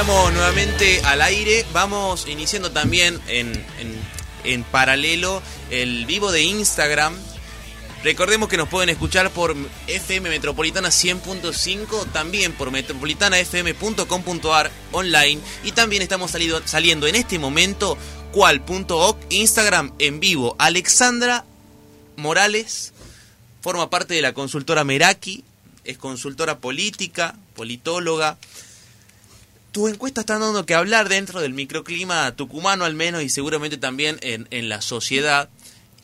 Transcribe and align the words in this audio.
estamos 0.00 0.32
nuevamente 0.32 1.00
al 1.02 1.20
aire. 1.22 1.66
Vamos 1.72 2.28
iniciando 2.28 2.70
también 2.70 3.20
en, 3.26 3.50
en, 4.44 4.62
paralelo 4.62 5.42
el 5.70 6.06
vivo 6.06 6.30
de 6.30 6.44
Instagram. 6.44 7.16
Recordemos 8.04 8.48
que 8.48 8.56
nos 8.56 8.68
pueden 8.68 8.90
escuchar 8.90 9.32
por 9.32 9.56
FM 9.88 10.28
Metropolitana 10.28 10.90
100.5, 10.90 12.12
también 12.12 12.52
por 12.52 12.70
metropolitanafm.com.ar 12.70 14.70
online 14.92 15.40
y 15.64 15.72
también 15.72 16.02
estamos 16.02 16.30
salido, 16.30 16.62
saliendo 16.64 17.08
en 17.08 17.16
este 17.16 17.40
momento 17.40 17.98
cual.oc 18.30 19.18
Instagram 19.30 19.92
en 19.98 20.20
vivo. 20.20 20.54
Alexandra 20.60 21.44
Morales 22.14 22.92
forma 23.62 23.90
parte 23.90 24.14
de 24.14 24.22
la 24.22 24.32
consultora 24.32 24.84
Meraki, 24.84 25.42
es 25.82 25.98
consultora 25.98 26.58
política, 26.58 27.34
politóloga, 27.56 28.38
tu 29.72 29.88
encuesta 29.88 30.22
está 30.22 30.38
dando 30.38 30.64
que 30.66 30.74
hablar 30.74 31.08
dentro 31.08 31.40
del 31.40 31.52
microclima 31.52 32.34
tucumano 32.34 32.84
al 32.84 32.94
menos 32.94 33.22
y 33.22 33.28
seguramente 33.28 33.76
también 33.76 34.18
en, 34.22 34.48
en 34.50 34.68
la 34.68 34.80
sociedad. 34.80 35.48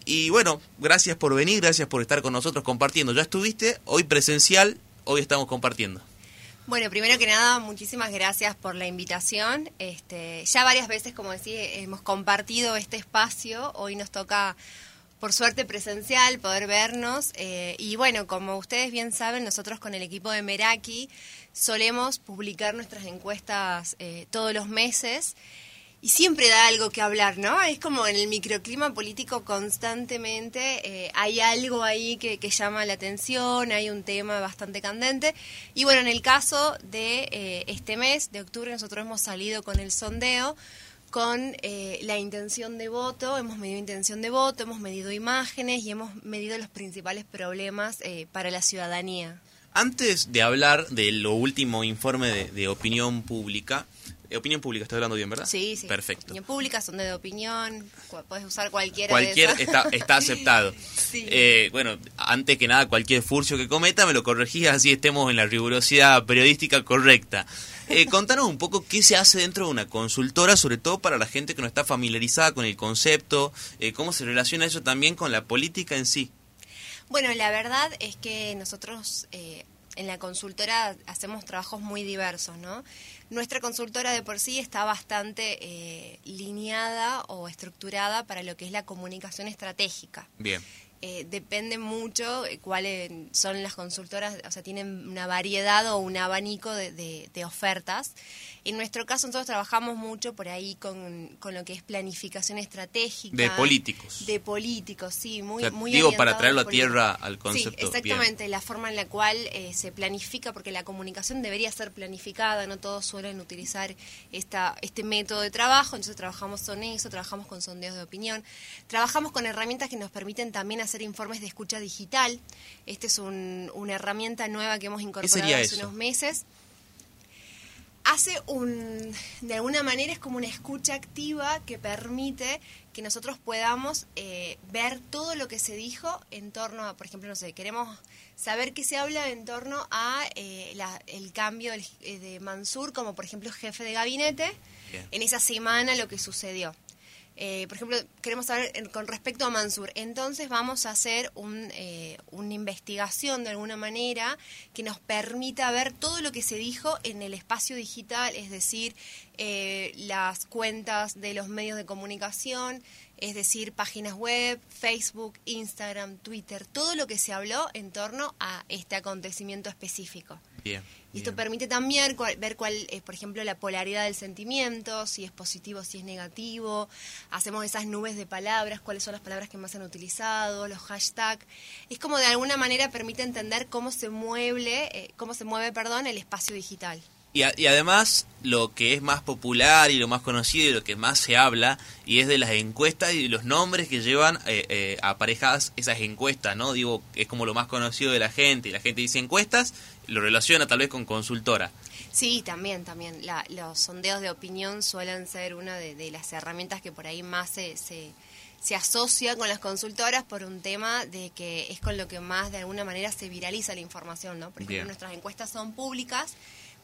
Y 0.05 0.30
bueno, 0.30 0.60
gracias 0.78 1.16
por 1.16 1.34
venir, 1.34 1.60
gracias 1.60 1.88
por 1.88 2.02
estar 2.02 2.20
con 2.22 2.32
nosotros 2.32 2.62
compartiendo. 2.62 3.12
Ya 3.12 3.22
estuviste, 3.22 3.78
hoy 3.86 4.05
presencial, 4.05 4.78
hoy 5.05 5.20
estamos 5.20 5.46
compartiendo. 5.46 6.02
Bueno, 6.66 6.88
primero 6.88 7.19
que 7.19 7.27
nada, 7.27 7.58
muchísimas 7.58 8.10
gracias 8.10 8.56
por 8.56 8.74
la 8.74 8.86
invitación. 8.86 9.70
Este, 9.78 10.44
ya 10.46 10.64
varias 10.64 10.88
veces, 10.88 11.12
como 11.12 11.30
decía, 11.30 11.62
hemos 11.74 12.00
compartido 12.00 12.77
este 12.77 12.96
espacio. 12.96 13.70
Hoy 13.74 13.96
nos 13.96 14.10
toca, 14.10 14.56
por 15.20 15.34
suerte, 15.34 15.66
presencial, 15.66 16.38
poder 16.38 16.66
vernos. 16.66 17.33
Eh, 17.34 17.77
y 17.78 17.96
bueno, 17.96 18.27
como 18.27 18.56
ustedes 18.56 18.91
bien 18.92 19.12
saben, 19.12 19.44
nosotros 19.44 19.78
con 19.78 19.92
el 19.92 20.00
equipo 20.00 20.30
de 20.30 20.41
Meraki 20.41 21.10
solemos 21.54 22.18
publicar 22.18 22.74
nuestras 22.74 23.06
encuestas 23.06 23.96
eh, 24.00 24.27
todos 24.30 24.52
los 24.52 24.69
meses 24.69 25.36
y 26.02 26.08
siempre 26.11 26.48
da 26.48 26.66
algo 26.66 26.91
que 26.91 27.00
hablar, 27.00 27.38
¿no? 27.38 27.62
Es 27.62 27.78
como 27.78 28.06
en 28.06 28.16
el 28.16 28.28
microclima 28.28 28.92
político 28.92 29.42
constantemente 29.44 30.61
eh, 30.84 31.11
hay 31.14 31.41
algo 31.41 31.83
ahí 31.83 32.19
que, 32.19 32.36
llama 32.50 32.84
la 32.84 32.94
atención, 32.94 33.72
hay 33.72 33.88
un 33.88 34.02
tema 34.02 34.41
bastante 34.41 34.83
candente. 34.83 35.34
Y 35.72 35.84
bueno, 35.84 36.00
en 36.02 36.08
el 36.08 36.20
caso 36.20 36.77
de 36.83 37.28
eh, 37.30 37.64
este 37.68 37.96
mes, 37.96 38.33
de 38.33 38.42
octubre, 38.42 38.70
nosotros 38.70 39.06
hemos 39.06 39.22
salido 39.22 39.62
con 39.62 39.78
el 39.80 39.92
sondeo 39.92 40.56
con 41.11 41.56
la 41.62 42.18
intención 42.18 42.77
de 42.77 42.89
voto, 42.89 43.39
hemos 43.39 43.56
medido 43.56 43.78
intención 43.78 44.20
de 44.20 44.30
voto, 44.30 44.64
hemos 44.64 44.80
medido 44.80 45.12
imágenes 45.12 45.84
y 45.84 45.92
hemos 45.92 46.12
medido 46.24 46.58
los 46.58 46.66
principales 46.66 47.24
problemas 47.24 48.00
para 48.33 48.50
la 48.50 48.61
ciudadanía. 48.61 49.41
Antes 49.77 50.30
de 50.33 50.41
hablar 50.41 50.86
de 50.91 51.11
lo 51.11 51.33
último 51.33 51.83
informe 51.83 52.28
de, 52.28 52.69
opinión 52.69 53.22
pública, 53.22 53.86
de 54.30 54.36
opinión 54.36 54.61
pública, 54.61 54.84
estoy 54.84 54.98
hablando 54.98 55.17
bien, 55.17 55.28
¿verdad? 55.28 55.47
Sí, 55.47 55.75
sí. 55.77 55.89
Perfecto. 55.89 56.27
Opinión 56.27 56.44
pública, 56.44 56.80
son 56.80 56.97
de 56.97 57.12
opinión, 57.12 57.84
puedes 58.28 58.47
usar 58.47 58.70
cualquiera 58.70 59.11
Cualquier 59.11 59.56
de 59.56 59.64
está, 59.64 59.89
está 59.91 60.17
aceptado. 60.17 60.72
sí. 61.11 61.27
Eh, 61.28 61.70
bueno, 61.72 61.98
antes 62.17 62.56
que 62.56 62.69
nada, 62.69 62.89
cualquier 62.89 63.20
furcio 63.22 63.56
que 63.56 63.67
cometa 63.67 64.06
me 64.06 64.12
lo 64.12 64.22
corregís 64.22 64.69
así 64.69 64.92
estemos 64.92 65.28
en 65.28 65.34
la 65.34 65.47
rigurosidad 65.47 66.25
periodística 66.25 66.84
correcta. 66.84 67.45
Eh, 67.89 68.06
contanos 68.06 68.47
un 68.47 68.58
poco 68.58 68.86
qué 68.86 69.02
se 69.02 69.17
hace 69.17 69.41
dentro 69.41 69.67
de 69.67 69.72
una 69.72 69.89
consultora, 69.89 70.56
sobre 70.56 70.78
todo 70.78 71.00
para 71.00 71.19
la 71.19 71.27
gente 71.27 71.56
que 71.56 71.62
no 71.62 71.69
está 71.69 71.84
familiarizada 71.84 72.52
con 72.52 72.64
el 72.64 72.77
concepto, 72.77 73.52
eh, 73.80 73.92
cómo 73.92 74.12
se 74.12 74.25
relaciona 74.25 74.67
eso 74.67 74.83
también 74.83 75.17
con 75.17 75.33
la 75.33 75.45
política 75.45 75.97
en 75.97 76.06
sí. 76.06 76.30
Bueno, 77.08 77.33
la 77.34 77.50
verdad 77.50 77.92
es 78.00 78.16
que 78.16 78.55
nosotros 78.56 79.28
eh, 79.33 79.64
en 79.97 80.06
la 80.06 80.19
consultora 80.19 80.97
hacemos 81.06 81.44
trabajos 81.44 81.80
muy 81.80 82.02
diversos, 82.02 82.56
¿no? 82.58 82.84
Nuestra 83.30 83.61
consultora 83.61 84.12
de 84.12 84.22
por 84.22 84.38
sí 84.38 84.58
está 84.58 84.84
bastante 84.84 85.58
eh, 85.61 86.19
lineada 86.24 87.22
o 87.22 87.48
estructurada 87.48 88.24
para 88.24 88.42
lo 88.42 88.56
que 88.56 88.64
es 88.67 88.73
la 88.73 88.84
comunicación 88.84 89.48
estratégica. 89.48 90.29
Bien. 90.39 90.62
Eh, 91.07 91.27
depende 91.29 91.77
mucho 91.77 92.45
cuáles 92.63 93.13
son 93.33 93.63
las 93.63 93.75
consultoras, 93.75 94.39
o 94.48 94.51
sea, 94.51 94.63
tienen 94.63 95.07
una 95.07 95.27
variedad 95.27 95.87
o 95.92 95.98
un 95.98 96.17
abanico 96.17 96.73
de, 96.73 97.29
de 97.31 97.45
ofertas. 97.45 98.15
En 98.65 98.79
nuestro 98.79 99.05
caso 99.05 99.27
nosotros 99.27 99.47
trabajamos 99.47 99.97
mucho 99.97 100.33
por 100.35 100.48
ahí 100.48 100.75
con, 100.77 101.37
con, 101.39 101.53
lo 101.53 101.67
que 101.67 101.75
es 101.75 101.83
planificación 101.83 102.57
estratégica. 102.57 103.37
De 103.37 103.51
políticos. 103.51 104.25
De 104.25 104.41
políticos, 104.41 105.15
sí, 105.15 105.42
muy, 105.42 105.70
muy 105.70 105.92
Digo, 105.92 106.13
para 106.13 106.39
traerlo 106.39 106.63
a 106.63 106.65
tierra 106.65 107.13
al 107.13 107.39
concepto. 107.39 107.79
Sí, 107.79 107.85
exactamente, 107.85 108.48
la 108.48 108.63
forma 108.63 108.89
en 108.89 108.97
la 108.97 109.07
cual 109.07 109.36
eh, 109.53 109.73
se 109.75 109.92
planifica, 109.92 110.55
porque 110.55 110.73
la 110.73 110.83
comunicación 110.83 111.42
debería 111.42 111.71
ser 111.73 111.92
planificada, 111.92 112.67
no 112.67 112.79
todos 112.79 113.05
suelen 113.05 113.39
utilizar 113.39 113.95
esta, 114.33 114.77
este 114.81 115.05
método 115.05 115.42
de 115.42 115.51
trabajo, 115.51 115.97
entonces 115.97 116.17
trabajamos 116.17 116.63
con 116.63 116.83
eso, 116.83 117.11
trabajamos 117.11 117.47
con 117.47 117.61
sondeos 117.61 117.95
de 117.95 118.03
opinión, 118.03 118.42
trabajamos 118.86 119.31
con 119.31 119.45
herramientas 119.45 119.91
que 119.91 119.97
nos 119.97 120.11
permiten 120.11 120.53
también 120.53 120.81
hacer 120.81 120.93
informes 121.02 121.40
de 121.40 121.46
escucha 121.46 121.80
digital. 121.80 122.38
Esta 122.86 123.06
es 123.06 123.18
un, 123.18 123.70
una 123.74 123.94
herramienta 123.94 124.48
nueva 124.48 124.78
que 124.78 124.86
hemos 124.86 125.02
incorporado 125.02 125.56
hace 125.56 125.77
unos 125.77 125.92
meses 125.92 126.44
hace 128.05 128.40
un, 128.46 129.14
de 129.40 129.55
alguna 129.55 129.82
manera 129.82 130.12
es 130.12 130.19
como 130.19 130.37
una 130.37 130.46
escucha 130.46 130.94
activa 130.94 131.60
que 131.66 131.78
permite 131.78 132.60
que 132.93 133.02
nosotros 133.02 133.38
podamos 133.38 134.06
eh, 134.14 134.58
ver 134.70 135.00
todo 135.10 135.34
lo 135.34 135.49
que 135.49 135.58
se 135.58 135.75
dijo 135.75 136.20
en 136.31 136.52
torno 136.52 136.84
a, 136.84 136.96
por 136.96 137.06
ejemplo, 137.06 137.28
no 137.28 137.34
sé, 137.34 137.52
queremos 137.55 137.99
saber 138.37 138.72
qué 138.72 138.84
se 138.84 138.99
habla 138.99 139.31
en 139.31 139.44
torno 139.44 139.88
a 139.90 140.22
eh, 140.37 140.76
el 141.06 141.32
cambio 141.32 141.72
eh, 141.72 142.19
de 142.19 142.40
Mansur 142.40 142.93
como, 142.93 143.14
por 143.14 143.25
ejemplo, 143.25 143.50
jefe 143.50 143.82
de 143.82 143.93
gabinete, 143.93 144.52
en 145.11 145.22
esa 145.22 145.40
semana 145.40 145.96
lo 145.96 146.06
que 146.06 146.19
sucedió. 146.19 146.72
Eh, 147.37 147.67
por 147.69 147.76
ejemplo, 147.76 147.96
queremos 148.22 148.46
saber 148.46 148.90
con 148.90 149.08
respecto 149.08 149.44
a 149.44 149.50
Mansur. 149.50 149.90
Entonces 149.94 150.49
vamos 150.49 150.87
a 150.87 150.90
hacer 150.90 151.32
eh, 151.72 152.17
una 152.31 152.55
investigación 152.55 153.44
de 153.44 153.50
alguna 153.50 153.76
manera 153.76 154.38
que 154.72 154.82
nos 154.82 155.00
permita 155.00 155.70
ver 155.73 155.93
todo 155.93 156.20
lo 156.20 156.31
que 156.31 156.43
se 156.43 156.56
dijo 156.56 156.96
en 157.02 157.23
el 157.23 157.34
espacio 157.34 157.75
digital, 157.75 158.34
es 158.37 158.50
decir, 158.50 158.94
eh, 159.37 159.93
las 159.96 160.46
cuentas 160.46 161.20
de 161.20 161.34
los 161.34 161.49
medios 161.49 161.76
de 161.76 161.84
comunicación, 161.84 162.82
es 163.19 163.35
decir, 163.35 163.73
páginas 163.73 164.14
web, 164.14 164.61
Facebook, 164.69 165.35
Instagram, 165.44 166.19
Twitter, 166.19 166.67
todo 166.67 166.94
lo 166.94 167.06
que 167.06 167.19
se 167.19 167.32
habló 167.32 167.69
en 167.75 167.91
torno 167.91 168.35
a 168.41 168.64
este 168.69 168.97
acontecimiento 168.97 169.69
específico. 169.69 170.41
Bien. 170.62 170.82
Y 171.14 171.19
esto 171.19 171.37
permite 171.37 171.69
también 171.69 172.17
ver 172.38 172.56
cuál 172.56 172.75
es, 172.91 173.00
por 173.03 173.14
ejemplo, 173.14 173.44
la 173.44 173.56
polaridad 173.56 174.03
del 174.05 174.17
sentimiento, 174.17 175.06
si 175.06 175.25
es 175.25 175.31
positivo, 175.31 175.85
si 175.85 175.99
es 175.99 176.05
negativo. 176.05 176.88
Hacemos 177.31 177.64
esas 177.64 177.87
nubes 177.87 178.17
de 178.17 178.26
palabras, 178.26 178.81
cuáles 178.81 179.05
son 179.05 179.12
las 179.12 179.20
palabras 179.20 179.49
que 179.49 179.56
más 179.56 179.76
han 179.76 179.82
utilizado, 179.82 180.67
los 180.67 180.79
hashtags. 180.79 181.47
Es 181.88 182.00
como 182.00 182.19
de 182.19 182.26
alguna 182.26 182.56
manera 182.56 182.91
permite 182.91 183.23
entender 183.23 183.69
cómo 183.69 183.93
se 183.93 184.08
mueve, 184.08 184.88
eh, 184.99 185.11
cómo 185.17 185.35
se 185.35 185.44
mueve, 185.44 185.73
perdón, 185.73 186.08
el 186.08 186.19
espacio 186.19 186.53
digital. 186.53 187.00
Y, 187.34 187.43
y, 187.61 187.67
además 187.67 188.26
lo 188.44 188.72
que 188.75 188.94
es 188.94 189.02
más 189.02 189.22
popular 189.22 189.90
y 189.90 189.99
lo 189.99 190.06
más 190.06 190.22
conocido 190.22 190.70
y 190.70 190.72
lo 190.72 190.84
que 190.84 190.96
más 190.96 191.19
se 191.19 191.37
habla 191.37 191.78
y 192.06 192.20
es 192.20 192.28
de 192.28 192.38
las 192.38 192.50
encuestas 192.50 193.12
y 193.14 193.25
de 193.25 193.28
los 193.28 193.44
nombres 193.44 193.88
que 193.88 194.02
llevan 194.02 194.38
eh, 194.46 194.67
eh, 194.69 194.99
aparejadas 195.02 195.73
esas 195.76 196.00
encuestas, 196.00 196.56
¿no? 196.56 196.73
Digo, 196.73 197.02
es 197.14 197.26
como 197.26 197.46
lo 197.46 197.55
más 197.55 197.67
conocido 197.67 198.12
de 198.12 198.19
la 198.19 198.31
gente 198.31 198.69
y 198.69 198.73
la 198.73 198.81
gente 198.81 199.00
dice 199.00 199.19
encuestas, 199.19 199.75
lo 200.06 200.20
relaciona 200.20 200.67
tal 200.67 200.78
vez 200.78 200.88
con 200.88 201.05
consultora. 201.06 201.73
Sí, 202.12 202.43
también, 202.43 202.84
también. 202.84 203.20
los 203.49 203.81
sondeos 203.81 204.20
de 204.20 204.31
opinión 204.31 204.82
suelen 204.82 205.26
ser 205.26 205.55
una 205.55 205.76
de, 205.76 206.11
las 206.11 206.32
herramientas 206.32 206.81
que 206.81 206.93
por 206.93 207.06
ahí 207.06 207.23
más 207.23 207.50
se, 207.50 207.76
se, 207.76 208.12
se 208.61 208.76
asocia 208.76 209.37
con 209.37 209.49
las 209.49 209.58
consultoras 209.58 210.23
por 210.23 210.44
un 210.44 210.61
tema 210.61 211.06
de 211.06 211.31
que 211.34 211.73
es 211.73 211.81
con 211.81 211.96
lo 211.96 212.06
que 212.06 212.20
más 212.20 212.52
de 212.52 212.58
alguna 212.58 212.84
manera 212.84 213.11
se 213.11 213.28
viraliza 213.28 213.75
la 213.75 213.81
información, 213.81 214.38
¿no? 214.38 214.50
Por 214.50 214.62
ejemplo, 214.62 214.84
nuestras 214.84 215.12
encuestas 215.12 215.50
son 215.50 215.73
públicas 215.73 216.35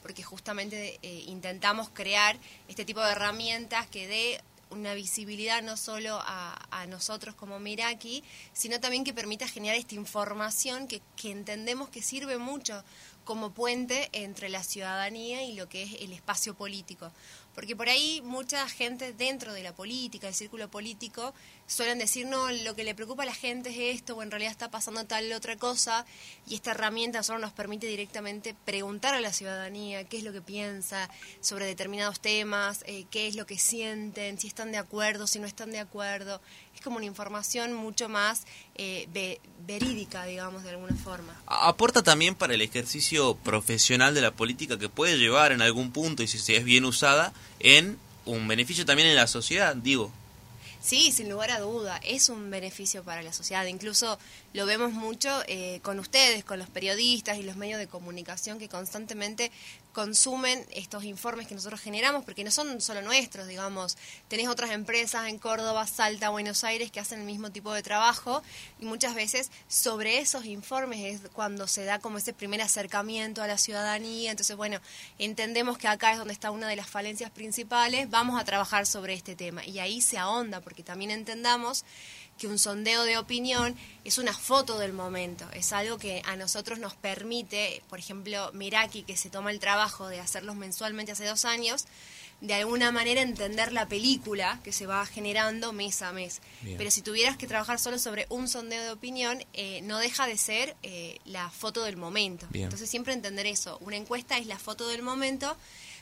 porque 0.02 0.23
justamente 0.23 0.99
eh, 1.02 1.25
intentamos 1.26 1.88
crear 1.91 2.38
este 2.69 2.85
tipo 2.85 3.00
de 3.00 3.12
herramientas 3.12 3.87
que 3.87 4.06
dé 4.06 4.41
una 4.70 4.94
visibilidad 4.94 5.62
no 5.62 5.76
solo 5.76 6.20
a, 6.23 6.56
nosotros 6.88 7.35
como 7.35 7.61
Miraki, 7.61 8.25
sino 8.52 8.81
también 8.81 9.05
que 9.05 9.12
permita 9.12 9.47
generar 9.47 9.76
esta 9.76 9.94
información 9.94 10.88
que, 10.88 11.02
que 11.17 11.31
entendemos 11.31 11.88
que 11.88 12.02
sirve 12.02 12.38
mucho 12.38 12.82
como 13.25 13.50
puente 13.50 14.08
entre 14.12 14.49
la 14.49 14.62
ciudadanía 14.62 15.44
y 15.44 15.55
lo 15.55 15.69
que 15.69 15.82
es 15.82 15.94
el 16.00 16.12
espacio 16.12 16.55
político. 16.55 17.12
Porque 17.55 17.75
por 17.75 17.88
ahí 17.88 18.23
mucha 18.23 18.69
gente 18.69 19.12
dentro 19.12 19.52
de 19.52 19.62
la 19.62 19.75
política, 19.75 20.29
el 20.29 20.35
círculo 20.35 20.70
político, 20.70 21.35
suelen 21.67 21.99
decir, 21.99 22.26
no, 22.26 22.50
lo 22.50 22.75
que 22.75 22.85
le 22.85 22.94
preocupa 22.94 23.25
a 23.25 23.26
la 23.26 23.35
gente 23.35 23.70
es 23.70 23.97
esto, 24.00 24.17
o 24.17 24.23
en 24.23 24.31
realidad 24.31 24.52
está 24.52 24.70
pasando 24.70 25.05
tal 25.05 25.32
otra 25.32 25.56
cosa, 25.56 26.06
y 26.47 26.55
esta 26.55 26.73
herramienta 26.73 27.23
solo 27.23 27.38
nos 27.38 27.52
permite 27.52 27.87
directamente 27.87 28.55
preguntar 28.64 29.14
a 29.14 29.20
la 29.20 29.32
ciudadanía 29.32 30.05
qué 30.05 30.19
es 30.19 30.25
lo 30.25 30.32
que 30.32 30.43
piensa 30.43 31.11
sobre 31.41 31.67
determinados 31.67 32.20
temas, 32.20 32.82
eh, 32.87 33.06
qué 33.11 33.26
es 33.26 33.35
lo 33.35 33.47
que 33.47 33.58
sienten, 33.58 34.38
si 34.38 34.47
están 34.47 34.73
de 34.73 34.79
acuerdo, 34.79 35.26
si 35.26 35.38
no 35.38 35.47
están 35.47 35.70
de 35.70 35.81
acuerdo. 35.81 36.41
Es 36.80 36.84
como 36.84 36.96
una 36.96 37.04
información 37.04 37.74
mucho 37.74 38.08
más 38.08 38.44
eh, 38.74 39.06
verídica, 39.66 40.24
digamos, 40.24 40.62
de 40.62 40.70
alguna 40.70 40.96
forma. 40.96 41.38
Aporta 41.44 42.02
también 42.02 42.34
para 42.34 42.54
el 42.54 42.62
ejercicio 42.62 43.34
profesional 43.34 44.14
de 44.14 44.22
la 44.22 44.30
política 44.30 44.78
que 44.78 44.88
puede 44.88 45.18
llevar 45.18 45.52
en 45.52 45.60
algún 45.60 45.92
punto, 45.92 46.22
y 46.22 46.26
si 46.26 46.54
es 46.54 46.64
bien 46.64 46.86
usada, 46.86 47.34
en 47.58 47.98
un 48.24 48.48
beneficio 48.48 48.86
también 48.86 49.08
en 49.08 49.16
la 49.16 49.26
sociedad, 49.26 49.76
digo. 49.76 50.10
Sí, 50.80 51.12
sin 51.12 51.28
lugar 51.28 51.50
a 51.50 51.60
duda, 51.60 52.00
es 52.02 52.30
un 52.30 52.50
beneficio 52.50 53.04
para 53.04 53.22
la 53.22 53.34
sociedad. 53.34 53.66
Incluso 53.66 54.18
lo 54.54 54.64
vemos 54.64 54.92
mucho 54.92 55.28
eh, 55.46 55.80
con 55.82 55.98
ustedes, 55.98 56.42
con 56.42 56.58
los 56.58 56.70
periodistas 56.70 57.36
y 57.36 57.42
los 57.42 57.56
medios 57.56 57.78
de 57.78 57.88
comunicación 57.88 58.58
que 58.58 58.70
constantemente 58.70 59.52
consumen 59.92 60.64
estos 60.70 61.04
informes 61.04 61.46
que 61.46 61.54
nosotros 61.54 61.81
generamos, 61.81 62.25
porque 62.25 62.44
no 62.44 62.50
son 62.50 62.81
solo 62.81 63.02
nuestros, 63.02 63.46
digamos, 63.46 63.96
tenés 64.28 64.48
otras 64.48 64.70
empresas 64.70 65.28
en 65.28 65.38
Córdoba, 65.38 65.87
Salta, 65.87 66.31
Buenos 66.31 66.64
Aires 66.64 66.90
que 66.90 67.00
hacen 67.00 67.20
el 67.20 67.26
mismo 67.26 67.50
tipo 67.50 67.72
de 67.72 67.82
trabajo 67.82 68.42
y 68.81 68.84
muchas 68.84 69.14
veces 69.14 69.50
sobre 69.69 70.19
esos 70.19 70.44
informes 70.44 71.00
es 71.00 71.31
cuando 71.32 71.66
se 71.66 71.84
da 71.84 71.98
como 71.98 72.19
ese 72.19 72.32
primer 72.32 72.62
acercamiento 72.62 73.42
a 73.42 73.46
la 73.46 73.58
ciudadanía, 73.58 74.31
entonces 74.31 74.56
bueno, 74.56 74.81
entendemos 75.19 75.78
que 75.78 75.88
acá 75.88 76.12
es 76.12 76.19
donde 76.19 76.34
está 76.34 76.50
una 76.50 76.69
de 76.69 76.76
las 76.76 76.88
falencias 76.88 77.31
principales, 77.31 78.08
vamos 78.10 78.40
a 78.40 78.44
trabajar 78.44 78.87
sobre 78.87 79.14
este 79.14 79.34
tema 79.37 79.64
y 79.64 79.78
ahí 79.78 80.00
se 80.00 80.19
ahonda, 80.19 80.60
porque 80.60 80.82
también 80.82 81.10
entendamos 81.10 81.84
que 82.40 82.48
un 82.48 82.58
sondeo 82.58 83.04
de 83.04 83.19
opinión 83.19 83.76
es 84.02 84.16
una 84.16 84.32
foto 84.32 84.78
del 84.78 84.94
momento, 84.94 85.44
es 85.52 85.75
algo 85.75 85.98
que 85.98 86.22
a 86.25 86.37
nosotros 86.37 86.78
nos 86.78 86.94
permite, 86.94 87.82
por 87.90 87.98
ejemplo, 87.98 88.50
Miraki, 88.54 89.02
que 89.02 89.19
se 89.19 89.28
toma 89.28 89.50
el 89.50 89.60
trabajo 89.60 90.08
de 90.08 90.20
hacerlos 90.20 90.56
mensualmente 90.56 91.12
hace 91.12 91.26
dos 91.26 91.44
años, 91.44 91.84
de 92.40 92.54
alguna 92.54 92.92
manera 92.92 93.20
entender 93.20 93.72
la 93.72 93.87
película 93.87 94.58
que 94.64 94.72
se 94.72 94.87
va 94.87 95.04
generando 95.04 95.75
mes 95.75 96.00
a 96.00 96.12
mes. 96.12 96.40
Pero 96.78 96.90
si 96.90 97.02
tuvieras 97.02 97.37
que 97.37 97.46
trabajar 97.46 97.78
solo 97.78 97.98
sobre 97.98 98.25
un 98.31 98.48
sondeo 98.48 98.82
de 98.82 98.90
opinión, 98.90 99.44
eh, 99.52 99.82
no 99.82 99.98
deja 99.98 100.26
de 100.26 100.38
ser 100.38 100.75
eh, 100.82 101.19
la 101.26 101.50
foto 101.50 101.84
del 101.84 101.98
momento. 101.98 102.46
Entonces 102.54 102.88
siempre 102.88 103.12
entender 103.12 103.46
eso, 103.46 103.76
una 103.82 103.96
encuesta 103.96 104.38
es 104.38 104.46
la 104.46 104.58
foto 104.58 104.88
del 104.88 105.02
momento 105.02 105.54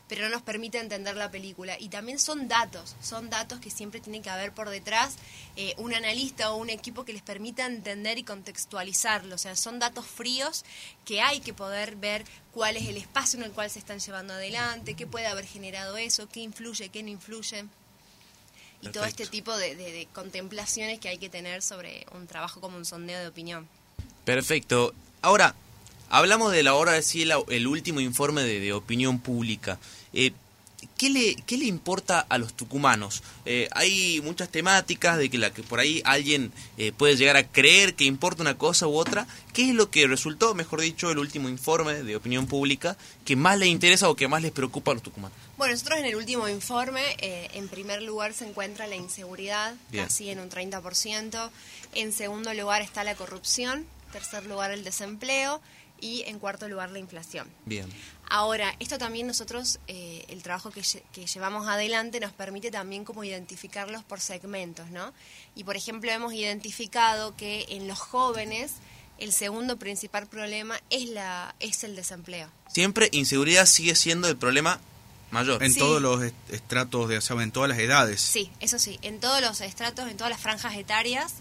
pero 0.08 0.22
no 0.24 0.30
nos 0.30 0.42
permite 0.42 0.78
entender 0.78 1.16
la 1.16 1.30
película. 1.30 1.78
Y 1.78 1.88
también 1.88 2.18
son 2.18 2.48
datos, 2.48 2.96
son 3.02 3.30
datos 3.30 3.60
que 3.60 3.70
siempre 3.70 4.00
tienen 4.00 4.22
que 4.22 4.30
haber 4.30 4.52
por 4.52 4.70
detrás 4.70 5.16
eh, 5.56 5.74
un 5.76 5.94
analista 5.94 6.50
o 6.52 6.56
un 6.56 6.70
equipo 6.70 7.04
que 7.04 7.12
les 7.12 7.22
permita 7.22 7.66
entender 7.66 8.18
y 8.18 8.24
contextualizarlo. 8.24 9.34
O 9.34 9.38
sea, 9.38 9.54
son 9.54 9.78
datos 9.78 10.06
fríos 10.06 10.64
que 11.04 11.20
hay 11.20 11.40
que 11.40 11.52
poder 11.52 11.96
ver 11.96 12.24
cuál 12.52 12.76
es 12.76 12.88
el 12.88 12.96
espacio 12.96 13.38
en 13.38 13.44
el 13.44 13.52
cual 13.52 13.70
se 13.70 13.78
están 13.78 14.00
llevando 14.00 14.34
adelante, 14.34 14.94
qué 14.94 15.06
puede 15.06 15.26
haber 15.26 15.46
generado 15.46 15.96
eso, 15.96 16.28
qué 16.28 16.40
influye, 16.40 16.88
qué 16.88 17.02
no 17.02 17.10
influye. 17.10 17.64
Y 18.80 18.88
todo 18.88 19.04
este 19.04 19.26
tipo 19.26 19.56
de, 19.56 20.06
contemplaciones 20.12 21.00
que 21.00 21.08
hay 21.08 21.18
que 21.18 21.28
tener 21.28 21.62
sobre 21.62 22.06
un 22.14 22.26
trabajo 22.26 22.60
como 22.60 22.76
un 22.76 22.84
sondeo 22.84 23.18
de 23.20 23.26
opinión. 23.26 23.68
Perfecto. 24.24 24.94
Ahora, 25.20 25.54
hablamos 26.10 26.52
de 26.52 26.62
la 26.62 26.74
hora 26.74 26.92
de 26.92 27.02
sí, 27.02 27.28
el, 27.48 27.66
último 27.66 28.00
informe 28.00 28.42
de 28.42 28.72
opinión 28.72 29.18
pública. 29.18 29.80
Eh, 30.12 30.32
¿qué, 30.96 31.10
le, 31.10 31.34
¿Qué 31.46 31.56
le 31.56 31.66
importa 31.66 32.20
a 32.20 32.38
los 32.38 32.54
tucumanos? 32.54 33.22
Eh, 33.44 33.68
hay 33.72 34.20
muchas 34.22 34.48
temáticas 34.48 35.18
de 35.18 35.30
que, 35.30 35.38
la, 35.38 35.52
que 35.52 35.62
por 35.62 35.80
ahí 35.80 36.02
alguien 36.04 36.52
eh, 36.76 36.92
puede 36.92 37.16
llegar 37.16 37.36
a 37.36 37.46
creer 37.46 37.94
que 37.94 38.04
importa 38.04 38.42
una 38.42 38.56
cosa 38.56 38.86
u 38.86 38.94
otra. 38.94 39.26
¿Qué 39.52 39.70
es 39.70 39.74
lo 39.74 39.90
que 39.90 40.06
resultó, 40.06 40.54
mejor 40.54 40.80
dicho, 40.80 41.10
el 41.10 41.18
último 41.18 41.48
informe 41.48 42.02
de 42.02 42.16
opinión 42.16 42.46
pública 42.46 42.96
que 43.24 43.36
más 43.36 43.58
le 43.58 43.66
interesa 43.66 44.08
o 44.08 44.16
que 44.16 44.28
más 44.28 44.42
les 44.42 44.52
preocupa 44.52 44.92
a 44.92 44.94
los 44.94 45.02
tucumanos? 45.02 45.36
Bueno, 45.56 45.72
nosotros 45.72 45.98
en 45.98 46.04
el 46.04 46.16
último 46.16 46.48
informe, 46.48 47.02
en 47.18 47.68
primer 47.68 48.02
lugar 48.02 48.32
se 48.32 48.46
encuentra 48.48 48.86
la 48.86 48.94
inseguridad, 48.94 49.74
casi 49.92 50.30
en 50.30 50.38
un 50.38 50.48
30%. 50.48 51.50
En 51.94 52.12
segundo 52.12 52.54
lugar 52.54 52.82
está 52.82 53.02
la 53.02 53.16
corrupción. 53.16 53.84
Tercer 54.12 54.46
lugar 54.46 54.70
el 54.70 54.84
desempleo 54.84 55.60
y 56.00 56.22
en 56.26 56.38
cuarto 56.38 56.68
lugar 56.68 56.90
la 56.90 56.98
inflación. 56.98 57.48
Bien. 57.66 57.86
Ahora, 58.30 58.74
esto 58.78 58.98
también 58.98 59.26
nosotros, 59.26 59.80
eh, 59.88 60.24
el 60.28 60.42
trabajo 60.42 60.70
que, 60.70 60.82
que, 61.12 61.26
llevamos 61.26 61.66
adelante 61.66 62.20
nos 62.20 62.32
permite 62.32 62.70
también 62.70 63.04
como 63.04 63.24
identificarlos 63.24 64.04
por 64.04 64.20
segmentos, 64.20 64.90
¿no? 64.90 65.14
Y 65.54 65.64
por 65.64 65.76
ejemplo 65.76 66.10
hemos 66.10 66.34
identificado 66.34 67.34
que 67.36 67.64
en 67.70 67.88
los 67.88 67.98
jóvenes 67.98 68.72
el 69.18 69.32
segundo 69.32 69.78
principal 69.78 70.26
problema 70.26 70.80
es, 70.90 71.08
la, 71.08 71.54
es 71.60 71.84
el 71.84 71.96
desempleo. 71.96 72.50
Siempre 72.68 73.08
inseguridad 73.12 73.66
sigue 73.66 73.94
siendo 73.94 74.28
el 74.28 74.36
problema 74.36 74.80
mayor. 75.30 75.62
En 75.62 75.74
todos 75.74 76.00
los 76.00 76.22
estratos, 76.50 77.08
de, 77.08 77.18
o 77.18 77.40
en 77.40 77.50
todas 77.50 77.68
las 77.68 77.78
edades. 77.78 78.20
Sí, 78.20 78.50
eso 78.60 78.78
sí, 78.78 78.98
en 79.02 79.20
todos 79.20 79.40
los 79.40 79.60
estratos, 79.60 80.08
en 80.08 80.16
todas 80.16 80.30
las 80.30 80.40
franjas 80.40 80.76
etarias 80.76 81.34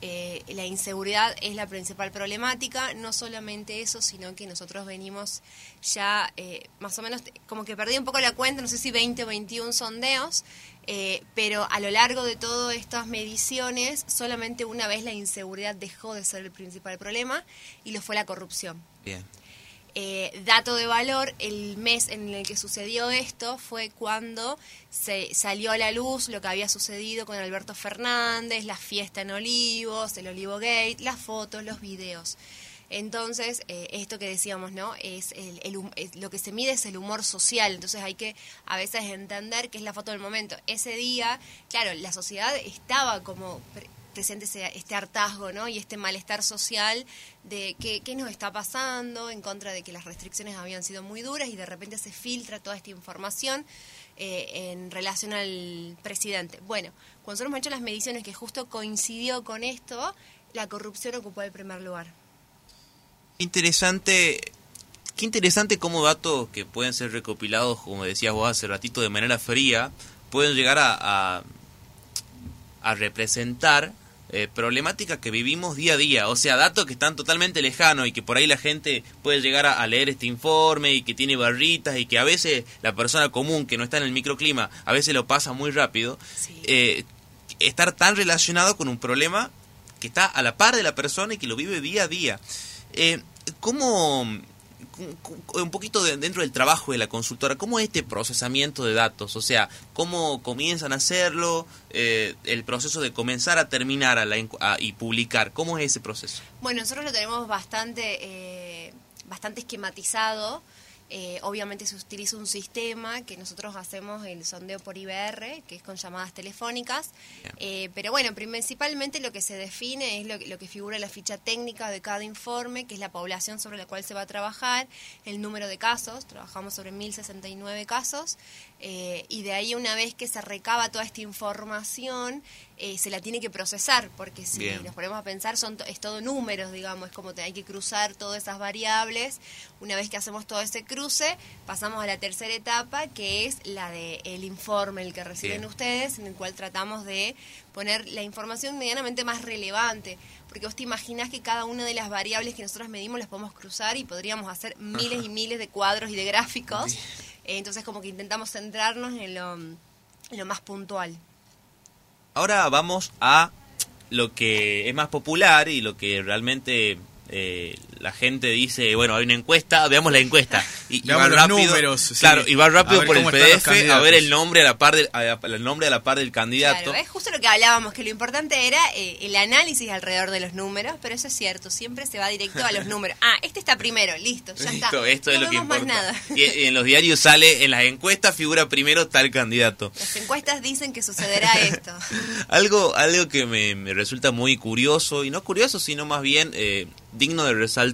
eh, 0.00 0.42
la 0.48 0.66
inseguridad 0.66 1.34
es 1.40 1.54
la 1.54 1.66
principal 1.66 2.10
problemática, 2.10 2.92
no 2.94 3.12
solamente 3.12 3.80
eso, 3.80 4.02
sino 4.02 4.34
que 4.34 4.46
nosotros 4.46 4.84
venimos 4.84 5.42
ya 5.82 6.32
eh, 6.36 6.68
más 6.78 6.98
o 6.98 7.02
menos, 7.02 7.22
como 7.46 7.64
que 7.64 7.76
perdí 7.76 7.96
un 7.96 8.04
poco 8.04 8.20
la 8.20 8.32
cuenta, 8.32 8.60
no 8.60 8.68
sé 8.68 8.76
si 8.76 8.90
20 8.90 9.24
o 9.24 9.26
21 9.26 9.72
sondeos, 9.72 10.44
eh, 10.86 11.22
pero 11.34 11.66
a 11.70 11.80
lo 11.80 11.90
largo 11.90 12.24
de 12.24 12.36
todas 12.36 12.76
estas 12.76 13.06
mediciones, 13.06 14.04
solamente 14.06 14.64
una 14.64 14.86
vez 14.86 15.04
la 15.04 15.12
inseguridad 15.12 15.74
dejó 15.74 16.14
de 16.14 16.24
ser 16.24 16.44
el 16.44 16.50
principal 16.50 16.98
problema 16.98 17.42
y 17.84 17.92
lo 17.92 18.02
fue 18.02 18.14
la 18.14 18.26
corrupción. 18.26 18.82
Bien. 19.04 19.24
Eh, 19.96 20.42
dato 20.44 20.74
de 20.74 20.86
valor, 20.86 21.32
el 21.38 21.76
mes 21.76 22.08
en 22.08 22.28
el 22.28 22.44
que 22.44 22.56
sucedió 22.56 23.10
esto 23.10 23.58
fue 23.58 23.90
cuando 23.90 24.58
se 24.90 25.32
salió 25.34 25.70
a 25.70 25.78
la 25.78 25.92
luz 25.92 26.28
lo 26.28 26.40
que 26.40 26.48
había 26.48 26.68
sucedido 26.68 27.26
con 27.26 27.36
Alberto 27.36 27.76
Fernández, 27.76 28.64
la 28.64 28.76
fiesta 28.76 29.20
en 29.20 29.30
Olivos, 29.30 30.16
el 30.16 30.26
Olivo 30.26 30.54
Gate, 30.54 30.96
las 30.98 31.20
fotos, 31.20 31.62
los 31.62 31.80
videos. 31.80 32.36
Entonces, 32.90 33.62
eh, 33.68 33.88
esto 33.92 34.18
que 34.18 34.28
decíamos, 34.28 34.72
¿no? 34.72 34.94
Es, 35.00 35.32
el, 35.32 35.60
lo 36.14 36.30
que 36.30 36.38
se 36.38 36.52
mide 36.52 36.72
es 36.72 36.86
el 36.86 36.96
humor 36.96 37.24
social. 37.24 37.74
Entonces 37.74 38.02
hay 38.02 38.14
que 38.14 38.36
a 38.66 38.76
veces 38.76 39.04
entender 39.04 39.70
que 39.70 39.78
es 39.78 39.84
la 39.84 39.92
foto 39.92 40.10
del 40.10 40.20
momento. 40.20 40.56
Ese 40.66 40.94
día, 40.96 41.40
claro, 41.70 41.94
la 41.94 42.12
sociedad 42.12 42.54
estaba 42.56 43.22
como 43.22 43.60
presente 44.14 44.46
este 44.46 44.94
hartazgo 44.94 45.52
¿no? 45.52 45.68
y 45.68 45.76
este 45.76 45.96
malestar 45.96 46.42
social 46.42 47.04
de 47.42 47.76
qué, 47.78 48.14
nos 48.14 48.30
está 48.30 48.52
pasando 48.52 49.30
en 49.30 49.42
contra 49.42 49.72
de 49.72 49.82
que 49.82 49.92
las 49.92 50.04
restricciones 50.04 50.56
habían 50.56 50.82
sido 50.82 51.02
muy 51.02 51.22
duras 51.22 51.48
y 51.48 51.56
de 51.56 51.66
repente 51.66 51.98
se 51.98 52.12
filtra 52.12 52.60
toda 52.60 52.76
esta 52.76 52.90
información 52.90 53.66
eh, 54.16 54.70
en 54.72 54.90
relación 54.90 55.32
al 55.32 55.98
presidente. 56.02 56.60
Bueno, 56.66 56.92
cuando 57.24 57.32
nosotros 57.32 57.48
hemos 57.48 57.58
hecho 57.58 57.70
las 57.70 57.80
mediciones 57.80 58.22
que 58.22 58.32
justo 58.32 58.66
coincidió 58.66 59.44
con 59.44 59.64
esto, 59.64 60.14
la 60.54 60.68
corrupción 60.68 61.16
ocupó 61.16 61.42
el 61.42 61.52
primer 61.52 61.82
lugar. 61.82 62.06
Interesante 63.38 64.40
Qué 65.16 65.26
interesante 65.26 65.78
cómo 65.78 66.02
datos 66.02 66.48
que 66.48 66.64
pueden 66.64 66.92
ser 66.92 67.12
recopilados, 67.12 67.78
como 67.80 68.04
decías 68.04 68.34
vos 68.34 68.50
hace 68.50 68.66
ratito, 68.66 69.00
de 69.00 69.10
manera 69.10 69.38
fría, 69.38 69.92
pueden 70.30 70.56
llegar 70.56 70.76
a, 70.80 71.44
a 72.84 72.94
representar 72.94 73.92
eh, 74.30 74.48
problemáticas 74.52 75.18
que 75.18 75.30
vivimos 75.30 75.76
día 75.76 75.94
a 75.94 75.96
día, 75.96 76.28
o 76.28 76.36
sea, 76.36 76.56
datos 76.56 76.86
que 76.86 76.94
están 76.94 77.14
totalmente 77.14 77.62
lejanos 77.62 78.06
y 78.06 78.12
que 78.12 78.22
por 78.22 78.36
ahí 78.36 78.46
la 78.46 78.56
gente 78.56 79.04
puede 79.22 79.40
llegar 79.40 79.66
a, 79.66 79.86
leer 79.86 80.08
este 80.08 80.26
informe 80.26 80.94
y 80.94 81.02
que 81.02 81.14
tiene 81.14 81.36
barritas 81.36 81.98
y 81.98 82.06
que 82.06 82.18
a 82.18 82.24
veces 82.24 82.64
la 82.82 82.94
persona 82.94 83.28
común 83.28 83.66
que 83.66 83.76
no 83.76 83.84
está 83.84 83.98
en 83.98 84.04
el 84.04 84.12
microclima 84.12 84.70
a 84.86 84.92
veces 84.92 85.14
lo 85.14 85.26
pasa 85.26 85.52
muy 85.52 85.70
rápido, 85.70 86.18
eh, 86.64 87.04
estar 87.60 87.92
tan 87.92 88.16
relacionado 88.16 88.76
con 88.76 88.88
un 88.88 88.98
problema 88.98 89.50
que 90.00 90.08
está 90.08 90.24
a 90.24 90.42
la 90.42 90.56
par 90.56 90.74
de 90.74 90.82
la 90.82 90.94
persona 90.94 91.34
y 91.34 91.38
que 91.38 91.46
lo 91.46 91.56
vive 91.56 91.80
día 91.80 92.04
a 92.04 92.08
día. 92.08 92.40
Eh, 92.94 93.20
¿Cómo 93.60 94.26
un 94.98 95.70
poquito 95.70 96.02
dentro 96.02 96.42
del 96.42 96.52
trabajo 96.52 96.92
de 96.92 96.98
la 96.98 97.08
consultora, 97.08 97.56
¿cómo 97.56 97.78
es 97.78 97.86
este 97.86 98.02
procesamiento 98.02 98.84
de 98.84 98.94
datos? 98.94 99.36
O 99.36 99.42
sea, 99.42 99.68
¿cómo 99.92 100.42
comienzan 100.42 100.92
a 100.92 100.96
hacerlo? 100.96 101.66
Eh, 101.90 102.34
el 102.44 102.64
proceso 102.64 103.00
de 103.00 103.12
comenzar 103.12 103.58
a 103.58 103.68
terminar 103.68 104.18
a 104.18 104.76
y 104.78 104.92
publicar, 104.92 105.52
¿cómo 105.52 105.78
es 105.78 105.86
ese 105.86 106.00
proceso? 106.00 106.42
Bueno, 106.60 106.80
nosotros 106.80 107.04
lo 107.04 107.12
tenemos 107.12 107.48
bastante, 107.48 108.18
eh, 108.20 108.94
bastante 109.26 109.60
esquematizado. 109.60 110.62
Eh, 111.16 111.38
obviamente 111.42 111.86
se 111.86 111.94
utiliza 111.94 112.36
un 112.36 112.48
sistema 112.48 113.22
que 113.22 113.36
nosotros 113.36 113.76
hacemos 113.76 114.26
el 114.26 114.44
sondeo 114.44 114.80
por 114.80 114.98
IBR, 114.98 115.62
que 115.62 115.76
es 115.76 115.82
con 115.84 115.94
llamadas 115.94 116.34
telefónicas. 116.34 117.12
Eh, 117.58 117.88
pero 117.94 118.10
bueno, 118.10 118.34
principalmente 118.34 119.20
lo 119.20 119.30
que 119.30 119.40
se 119.40 119.54
define 119.54 120.20
es 120.20 120.26
lo, 120.26 120.36
lo, 120.44 120.58
que 120.58 120.66
figura 120.66 120.96
en 120.96 121.02
la 121.02 121.08
ficha 121.08 121.38
técnica 121.38 121.88
de 121.90 122.00
cada 122.00 122.24
informe, 122.24 122.88
que 122.88 122.94
es 122.94 123.00
la 123.00 123.12
población 123.12 123.60
sobre 123.60 123.78
la 123.78 123.86
cual 123.86 124.02
se 124.02 124.12
va 124.12 124.22
a 124.22 124.26
trabajar, 124.26 124.88
el 125.24 125.40
número 125.40 125.68
de 125.68 125.78
casos, 125.78 126.26
trabajamos 126.26 126.74
sobre 126.74 126.90
1.069 126.90 127.86
casos, 127.86 128.36
eh, 128.80 129.24
y 129.28 129.42
de 129.42 129.52
ahí 129.52 129.74
una 129.74 129.94
vez 129.94 130.14
que 130.14 130.28
se 130.28 130.40
recaba 130.40 130.90
toda 130.90 131.04
esta 131.04 131.20
información, 131.22 132.42
eh, 132.76 132.98
se 132.98 133.08
la 133.08 133.20
tiene 133.20 133.40
que 133.40 133.48
procesar, 133.50 134.10
porque 134.16 134.44
si 134.44 134.68
nos 134.82 134.94
ponemos 134.94 135.16
a 135.16 135.22
pensar, 135.22 135.56
son 135.56 135.78
es 135.86 136.00
todo 136.00 136.20
números, 136.20 136.72
digamos, 136.72 137.08
es 137.08 137.14
como 137.14 137.32
hay 137.36 137.52
que 137.52 137.64
cruzar 137.64 138.14
todas 138.14 138.42
esas 138.42 138.58
variables. 138.58 139.40
Una 139.80 139.96
vez 139.96 140.10
que 140.10 140.16
hacemos 140.16 140.46
todo 140.46 140.60
ese 140.60 140.84
cruce, 140.84 141.38
pasamos 141.66 142.02
a 142.02 142.06
la 142.06 142.18
tercera 142.18 142.52
etapa, 142.52 143.06
que 143.06 143.46
es 143.46 143.64
la 143.64 143.90
del 143.90 144.20
el 144.24 144.44
informe, 144.44 145.02
el 145.02 145.14
que 145.14 145.24
reciben 145.24 145.64
ustedes, 145.64 146.18
en 146.18 146.26
el 146.26 146.34
cual 146.34 146.52
tratamos 146.54 147.04
de 147.04 147.36
poner 147.72 148.08
la 148.08 148.22
información 148.22 148.76
medianamente 148.76 149.24
más 149.24 149.42
relevante, 149.42 150.18
porque 150.48 150.66
vos 150.66 150.76
te 150.76 150.82
imaginás 150.82 151.30
que 151.30 151.40
cada 151.40 151.64
una 151.64 151.84
de 151.84 151.94
las 151.94 152.08
variables 152.08 152.54
que 152.54 152.62
nosotros 152.62 152.88
medimos 152.88 153.18
las 153.18 153.28
podemos 153.28 153.52
cruzar 153.52 153.96
y 153.96 154.04
podríamos 154.04 154.50
hacer 154.50 154.76
miles 154.78 155.24
y 155.24 155.28
miles 155.28 155.58
de 155.58 155.68
cuadros 155.68 156.10
y 156.10 156.16
de 156.16 156.24
gráficos. 156.24 156.98
Entonces 157.44 157.84
como 157.84 158.00
que 158.00 158.08
intentamos 158.08 158.50
centrarnos 158.50 159.12
en 159.14 159.34
lo, 159.34 160.46
más 160.46 160.60
puntual. 160.60 161.16
Ahora 162.34 162.68
vamos 162.68 163.12
a 163.20 163.50
lo 164.10 164.34
que 164.34 164.88
es 164.88 164.94
más 164.94 165.08
popular 165.08 165.68
y 165.68 165.80
lo 165.80 165.96
que 165.96 166.22
realmente 166.22 166.98
eh, 167.28 167.78
la 168.04 168.12
gente 168.12 168.48
dice, 168.48 168.94
bueno, 168.96 169.16
hay 169.16 169.24
una 169.24 169.32
encuesta, 169.32 169.88
veamos 169.88 170.12
la 170.12 170.18
encuesta. 170.18 170.62
Y, 170.90 171.00
va 171.08 171.26
rápido, 171.26 171.74
claro, 172.20 172.44
y 172.46 172.54
va 172.54 172.68
rápido 172.68 173.02
por 173.06 173.16
el 173.16 173.24
PDF 173.24 173.66
a 173.90 173.98
ver 174.00 174.12
el 174.12 174.28
nombre 174.28 174.60
a 174.60 174.64
la 174.64 174.76
par 174.76 174.94
del, 174.94 175.08
el 175.42 175.64
nombre 175.64 175.86
a 175.86 175.90
la 175.90 176.02
par 176.02 176.18
del 176.18 176.30
candidato. 176.30 176.90
Claro, 176.90 176.98
es 176.98 177.08
justo 177.08 177.30
lo 177.30 177.40
que 177.40 177.48
hablábamos, 177.48 177.94
que 177.94 178.04
lo 178.04 178.10
importante 178.10 178.66
era 178.66 178.78
eh, 178.94 179.20
el 179.22 179.34
análisis 179.36 179.88
alrededor 179.88 180.30
de 180.32 180.40
los 180.40 180.52
números, 180.52 180.96
pero 181.00 181.14
eso 181.14 181.28
es 181.28 181.32
cierto, 181.32 181.70
siempre 181.70 182.04
se 182.04 182.18
va 182.18 182.28
directo 182.28 182.62
a 182.62 182.72
los 182.72 182.84
números. 182.88 183.16
Ah, 183.22 183.36
este 183.40 183.58
está 183.58 183.78
primero, 183.78 184.14
listo, 184.18 184.54
ya 184.54 184.70
está. 184.70 184.90
Esto 185.08 185.30
es 185.30 185.40
lo 185.40 185.48
que 185.48 185.56
importa. 185.56 185.82
Más 185.82 185.86
nada. 185.86 186.14
Y 186.36 186.44
en 186.66 186.74
los 186.74 186.84
diarios 186.84 187.20
sale, 187.20 187.64
en 187.64 187.70
las 187.70 187.84
encuestas 187.84 188.36
figura 188.36 188.68
primero 188.68 189.08
tal 189.08 189.30
candidato. 189.30 189.92
Las 189.98 190.14
encuestas 190.16 190.60
dicen 190.60 190.92
que 190.92 191.02
sucederá 191.02 191.50
esto. 191.62 191.90
algo, 192.48 192.94
algo 192.96 193.28
que 193.28 193.46
me, 193.46 193.94
resulta 193.94 194.30
muy 194.30 194.58
curioso, 194.58 195.24
y 195.24 195.30
no 195.30 195.42
curioso, 195.42 195.80
sino 195.80 196.04
más 196.04 196.20
bien 196.20 196.50
eh, 196.52 196.86
digno 197.14 197.44
de 197.44 197.54
resaltar, 197.54 197.93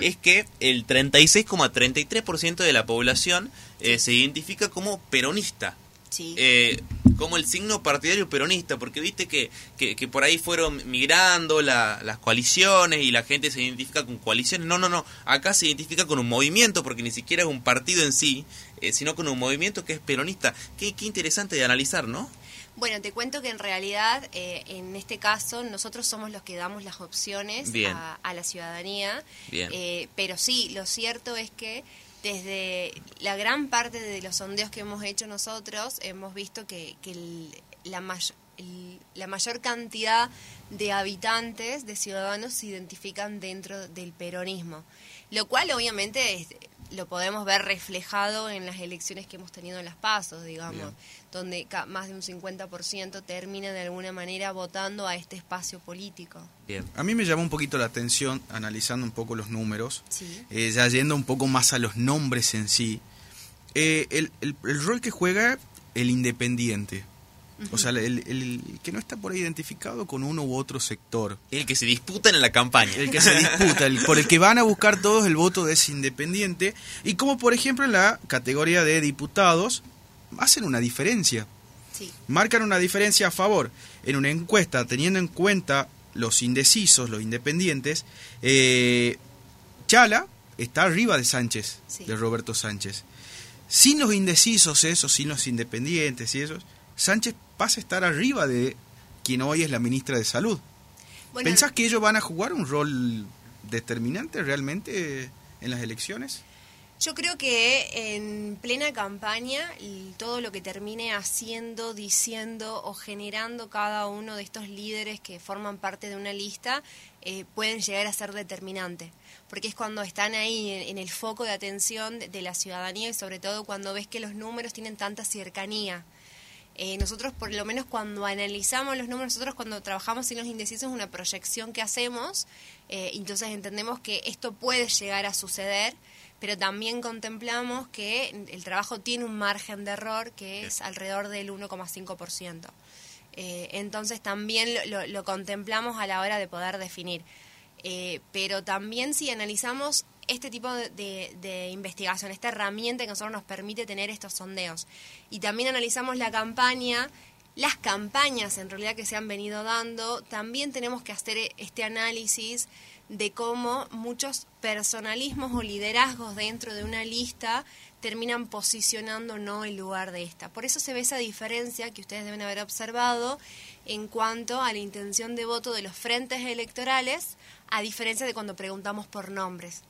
es 0.00 0.16
que 0.16 0.46
el 0.60 0.86
36,33% 0.86 2.56
de 2.56 2.72
la 2.72 2.86
población 2.86 3.50
eh, 3.80 3.98
se 3.98 4.12
identifica 4.12 4.68
como 4.68 5.00
peronista. 5.10 5.76
Eh, 6.18 6.82
como 7.16 7.36
el 7.36 7.46
signo 7.46 7.82
partidario 7.82 8.28
peronista, 8.28 8.78
porque 8.78 9.00
viste 9.00 9.26
que, 9.26 9.50
que, 9.76 10.08
por 10.08 10.24
ahí 10.24 10.38
fueron 10.38 10.82
migrando 10.90 11.62
las 11.62 12.18
coaliciones 12.18 13.02
y 13.02 13.10
la 13.10 13.22
gente 13.22 13.50
se 13.50 13.62
identifica 13.62 14.04
con 14.04 14.18
coaliciones. 14.18 14.66
No, 14.66 14.78
no, 14.78 14.88
no, 14.88 15.04
acá 15.24 15.54
se 15.54 15.66
identifica 15.66 16.06
con 16.06 16.18
un 16.18 16.28
movimiento, 16.28 16.82
porque 16.82 17.02
ni 17.02 17.10
siquiera 17.10 17.44
es 17.44 17.48
un 17.48 17.62
partido 17.62 18.04
en 18.04 18.12
sí, 18.12 18.44
eh, 18.80 18.92
sino 18.92 19.14
con 19.14 19.28
un 19.28 19.38
movimiento 19.38 19.84
que 19.84 19.94
es 19.94 20.00
peronista. 20.00 20.54
Qué, 20.76 20.92
qué 20.92 21.06
interesante 21.06 21.56
de 21.56 21.64
analizar, 21.64 22.06
¿no? 22.06 22.28
Bueno, 22.76 23.00
te 23.00 23.12
cuento 23.12 23.42
que 23.42 23.50
en 23.50 23.58
realidad, 23.58 24.28
eh, 24.32 24.64
en 24.66 24.96
este 24.96 25.18
caso, 25.18 25.62
nosotros 25.62 26.06
somos 26.06 26.30
los 26.30 26.42
que 26.42 26.56
damos 26.56 26.84
las 26.84 27.00
opciones 27.00 27.70
a, 28.22 28.34
la 28.34 28.44
ciudadanía. 28.44 29.22
Eh, 29.50 30.08
pero 30.16 30.38
sí, 30.38 30.70
lo 30.70 30.86
cierto 30.86 31.36
es 31.36 31.50
que 31.50 31.84
desde 32.22 32.92
la 33.20 33.36
gran 33.36 33.68
parte 33.68 34.00
de 34.00 34.22
los 34.22 34.36
sondeos 34.36 34.70
que 34.70 34.80
hemos 34.80 35.02
hecho 35.04 35.26
nosotros, 35.26 35.98
hemos 36.02 36.34
visto 36.34 36.66
que, 36.66 36.96
la, 37.84 38.00
la 39.14 39.26
mayor 39.26 39.60
cantidad 39.60 40.30
de 40.70 40.92
habitantes, 40.92 41.84
de 41.84 41.94
ciudadanos, 41.94 42.54
se 42.54 42.66
identifican 42.66 43.38
dentro 43.38 43.86
del 43.88 44.12
peronismo. 44.12 44.82
Lo 45.30 45.46
cual, 45.46 45.70
obviamente, 45.72 46.34
es, 46.34 46.48
lo 46.92 47.06
podemos 47.06 47.44
ver 47.44 47.62
reflejado 47.62 48.50
en 48.50 48.66
las 48.66 48.78
elecciones 48.80 49.26
que 49.26 49.36
hemos 49.36 49.52
tenido 49.52 49.78
en 49.78 49.84
las 49.84 49.96
pasos, 49.96 50.44
digamos, 50.44 50.92
donde 51.32 51.66
más 51.88 52.08
de 52.08 52.14
un 52.14 52.22
50% 52.22 53.22
termina 53.22 53.72
de 53.72 53.80
alguna 53.80 54.12
manera 54.12 54.52
votando 54.52 55.08
a 55.08 55.16
este 55.16 55.36
espacio 55.36 55.80
político. 55.80 56.40
Bien. 56.68 56.84
A 56.94 57.02
mí 57.02 57.14
me 57.14 57.24
llamó 57.24 57.42
un 57.42 57.48
poquito 57.48 57.78
la 57.78 57.86
atención, 57.86 58.42
analizando 58.50 59.04
un 59.04 59.12
poco 59.12 59.34
los 59.34 59.48
números, 59.48 60.04
eh, 60.50 60.70
ya 60.70 60.86
yendo 60.88 61.16
un 61.16 61.24
poco 61.24 61.46
más 61.46 61.72
a 61.72 61.78
los 61.78 61.96
nombres 61.96 62.54
en 62.54 62.68
sí, 62.68 63.00
eh, 63.74 64.06
el, 64.10 64.30
el, 64.42 64.54
el 64.64 64.82
rol 64.82 65.00
que 65.00 65.10
juega 65.10 65.58
el 65.94 66.10
independiente. 66.10 67.04
O 67.70 67.78
sea, 67.78 67.90
el, 67.90 68.60
que 68.82 68.92
no 68.92 68.98
está 68.98 69.16
por 69.16 69.32
ahí 69.32 69.38
identificado 69.38 70.06
con 70.06 70.24
uno 70.24 70.42
u 70.42 70.56
otro 70.56 70.80
sector. 70.80 71.38
El 71.50 71.64
que 71.64 71.76
se 71.76 71.86
disputa 71.86 72.28
en 72.28 72.40
la 72.40 72.50
campaña. 72.50 72.92
El 72.96 73.10
que 73.10 73.20
se 73.20 73.34
disputa, 73.34 73.86
el, 73.86 73.98
por 74.04 74.18
el 74.18 74.26
que 74.26 74.38
van 74.38 74.58
a 74.58 74.62
buscar 74.62 75.00
todos 75.00 75.26
el 75.26 75.36
voto 75.36 75.64
de 75.64 75.74
ese 75.74 75.92
independiente. 75.92 76.74
Y 77.04 77.14
como 77.14 77.38
por 77.38 77.54
ejemplo 77.54 77.84
en 77.84 77.92
la 77.92 78.18
categoría 78.26 78.84
de 78.84 79.00
diputados, 79.00 79.84
hacen 80.38 80.64
una 80.64 80.80
diferencia. 80.80 81.46
Marcan 82.26 82.62
una 82.62 82.78
diferencia 82.78 83.28
a 83.28 83.30
favor. 83.30 83.70
En 84.04 84.16
una 84.16 84.30
encuesta, 84.30 84.84
teniendo 84.86 85.18
en 85.18 85.28
cuenta 85.28 85.88
los 86.14 86.42
indecisos, 86.42 87.10
los 87.10 87.22
independientes, 87.22 88.04
eh, 88.42 89.18
Chala 89.86 90.26
está 90.58 90.82
arriba 90.84 91.16
de 91.16 91.24
Sánchez, 91.24 91.78
de 92.06 92.16
Roberto 92.16 92.54
Sánchez. 92.54 93.04
Sin 93.68 93.98
los 93.98 94.12
indecisos 94.12 94.84
esos, 94.84 95.12
sin 95.12 95.28
los 95.28 95.46
independientes 95.46 96.34
y 96.34 96.40
esos, 96.40 96.64
Sánchez 96.96 97.34
pasa 97.56 97.80
a 97.80 97.82
estar 97.82 98.04
arriba 98.04 98.46
de 98.46 98.76
quien 99.24 99.42
hoy 99.42 99.62
es 99.62 99.70
la 99.70 99.78
ministra 99.78 100.18
de 100.18 100.24
Salud. 100.24 100.58
¿Pensás 101.42 101.72
que 101.72 101.86
ellos 101.86 102.00
van 102.00 102.16
a 102.16 102.20
jugar 102.20 102.52
un 102.52 102.66
rol 102.66 103.26
determinante 103.70 104.42
realmente 104.42 105.30
en 105.60 105.70
las 105.70 105.80
elecciones? 105.80 106.42
Yo 107.02 107.16
creo 107.16 107.36
que 107.36 108.14
en 108.14 108.56
plena 108.62 108.92
campaña 108.92 109.58
todo 110.18 110.40
lo 110.40 110.52
que 110.52 110.60
termine 110.60 111.12
haciendo, 111.12 111.94
diciendo 111.94 112.80
o 112.84 112.94
generando 112.94 113.68
cada 113.68 114.06
uno 114.06 114.36
de 114.36 114.44
estos 114.44 114.68
líderes 114.68 115.18
que 115.18 115.40
forman 115.40 115.78
parte 115.78 116.08
de 116.08 116.14
una 116.14 116.32
lista 116.32 116.84
eh, 117.22 117.44
pueden 117.56 117.80
llegar 117.80 118.06
a 118.06 118.12
ser 118.12 118.32
determinante, 118.32 119.10
porque 119.50 119.66
es 119.66 119.74
cuando 119.74 120.02
están 120.02 120.36
ahí 120.36 120.70
en, 120.88 120.96
el 120.96 121.10
foco 121.10 121.42
de 121.42 121.50
atención 121.50 122.20
de 122.20 122.40
la 122.40 122.54
ciudadanía 122.54 123.08
y 123.08 123.14
sobre 123.14 123.40
todo 123.40 123.64
cuando 123.64 123.92
ves 123.92 124.06
que 124.06 124.20
los 124.20 124.36
números 124.36 124.72
tienen 124.72 124.96
tanta 124.96 125.24
cercanía. 125.24 126.04
Eh, 126.76 126.98
nosotros, 126.98 127.32
por 127.32 127.52
lo 127.52 127.64
menos 127.64 127.84
cuando 127.84 128.24
analizamos 128.26 128.96
los 128.96 129.08
números, 129.08 129.34
nosotros 129.34 129.56
cuando 129.56 129.82
trabajamos 129.82 130.30
en 130.30 130.38
los 130.38 130.46
indecisos 130.46 130.84
es 130.84 130.94
una 130.94 131.10
proyección 131.10 131.72
que 131.72 131.82
hacemos, 131.82 132.46
eh, 132.88 133.10
entonces 133.14 133.48
entendemos 133.48 133.98
que 133.98 134.22
esto 134.24 134.52
puede 134.52 134.86
llegar 134.86 135.26
a 135.26 135.34
suceder, 135.34 135.94
pero 136.42 136.58
también 136.58 137.00
contemplamos 137.00 137.86
que 137.92 138.30
el 138.48 138.64
trabajo 138.64 138.98
tiene 138.98 139.24
un 139.24 139.38
margen 139.38 139.84
de 139.84 139.92
error 139.92 140.32
que 140.32 140.66
es 140.66 140.80
alrededor 140.80 141.28
del 141.28 141.52
1,5%. 141.52 142.66
Eh, 143.34 143.68
entonces 143.70 144.20
también 144.20 144.68
lo, 145.12 145.22
contemplamos 145.22 146.00
a 146.00 146.08
la 146.08 146.20
hora 146.20 146.38
de 146.38 146.48
poder 146.48 146.78
definir. 146.78 147.22
pero 148.32 148.64
también 148.64 149.14
si 149.14 149.30
analizamos 149.30 150.04
este 150.26 150.50
tipo 150.50 150.68
de, 150.72 151.70
investigación, 151.70 152.32
esta 152.32 152.48
herramienta 152.48 153.04
que 153.04 153.10
nosotros 153.10 153.30
nos 153.32 153.44
permite 153.44 153.86
tener 153.86 154.10
estos 154.10 154.32
sondeos. 154.32 154.88
Y 155.30 155.38
también 155.38 155.68
analizamos 155.68 156.16
la 156.16 156.32
campaña, 156.32 157.08
las 157.54 157.76
campañas 157.76 158.58
en 158.58 158.68
realidad 158.68 158.96
que 158.96 159.06
se 159.06 159.14
han 159.14 159.28
venido 159.28 159.62
dando, 159.62 160.22
también 160.22 160.72
tenemos 160.72 161.02
que 161.02 161.12
hacer 161.12 161.38
este 161.56 161.84
análisis 161.84 162.66
de 163.08 163.32
cómo 163.32 163.86
muchos 163.90 164.46
personalismos 164.60 165.52
o 165.54 165.62
liderazgos 165.62 166.34
dentro 166.36 166.74
de 166.74 166.84
una 166.84 167.04
lista 167.04 167.64
terminan 168.00 168.46
posicionando 168.46 169.38
no 169.38 169.64
el 169.64 169.76
lugar 169.76 170.12
de 170.12 170.22
esta. 170.22 170.48
Por 170.48 170.64
eso 170.64 170.80
se 170.80 170.92
ve 170.92 171.00
esa 171.00 171.18
diferencia 171.18 171.90
que 171.90 172.00
ustedes 172.00 172.24
deben 172.24 172.42
haber 172.42 172.60
observado 172.60 173.38
en 173.84 174.08
cuanto 174.08 174.60
a 174.60 174.72
la 174.72 174.78
intención 174.78 175.36
de 175.36 175.44
voto 175.44 175.72
de 175.72 175.82
los 175.82 175.96
frentes 175.96 176.40
electorales, 176.40 177.36
a 177.70 177.82
diferencia 177.82 178.26
de 178.26 178.34
cuando 178.34 178.56
preguntamos 178.56 179.06
por 179.06 179.30
nombres 179.30 179.82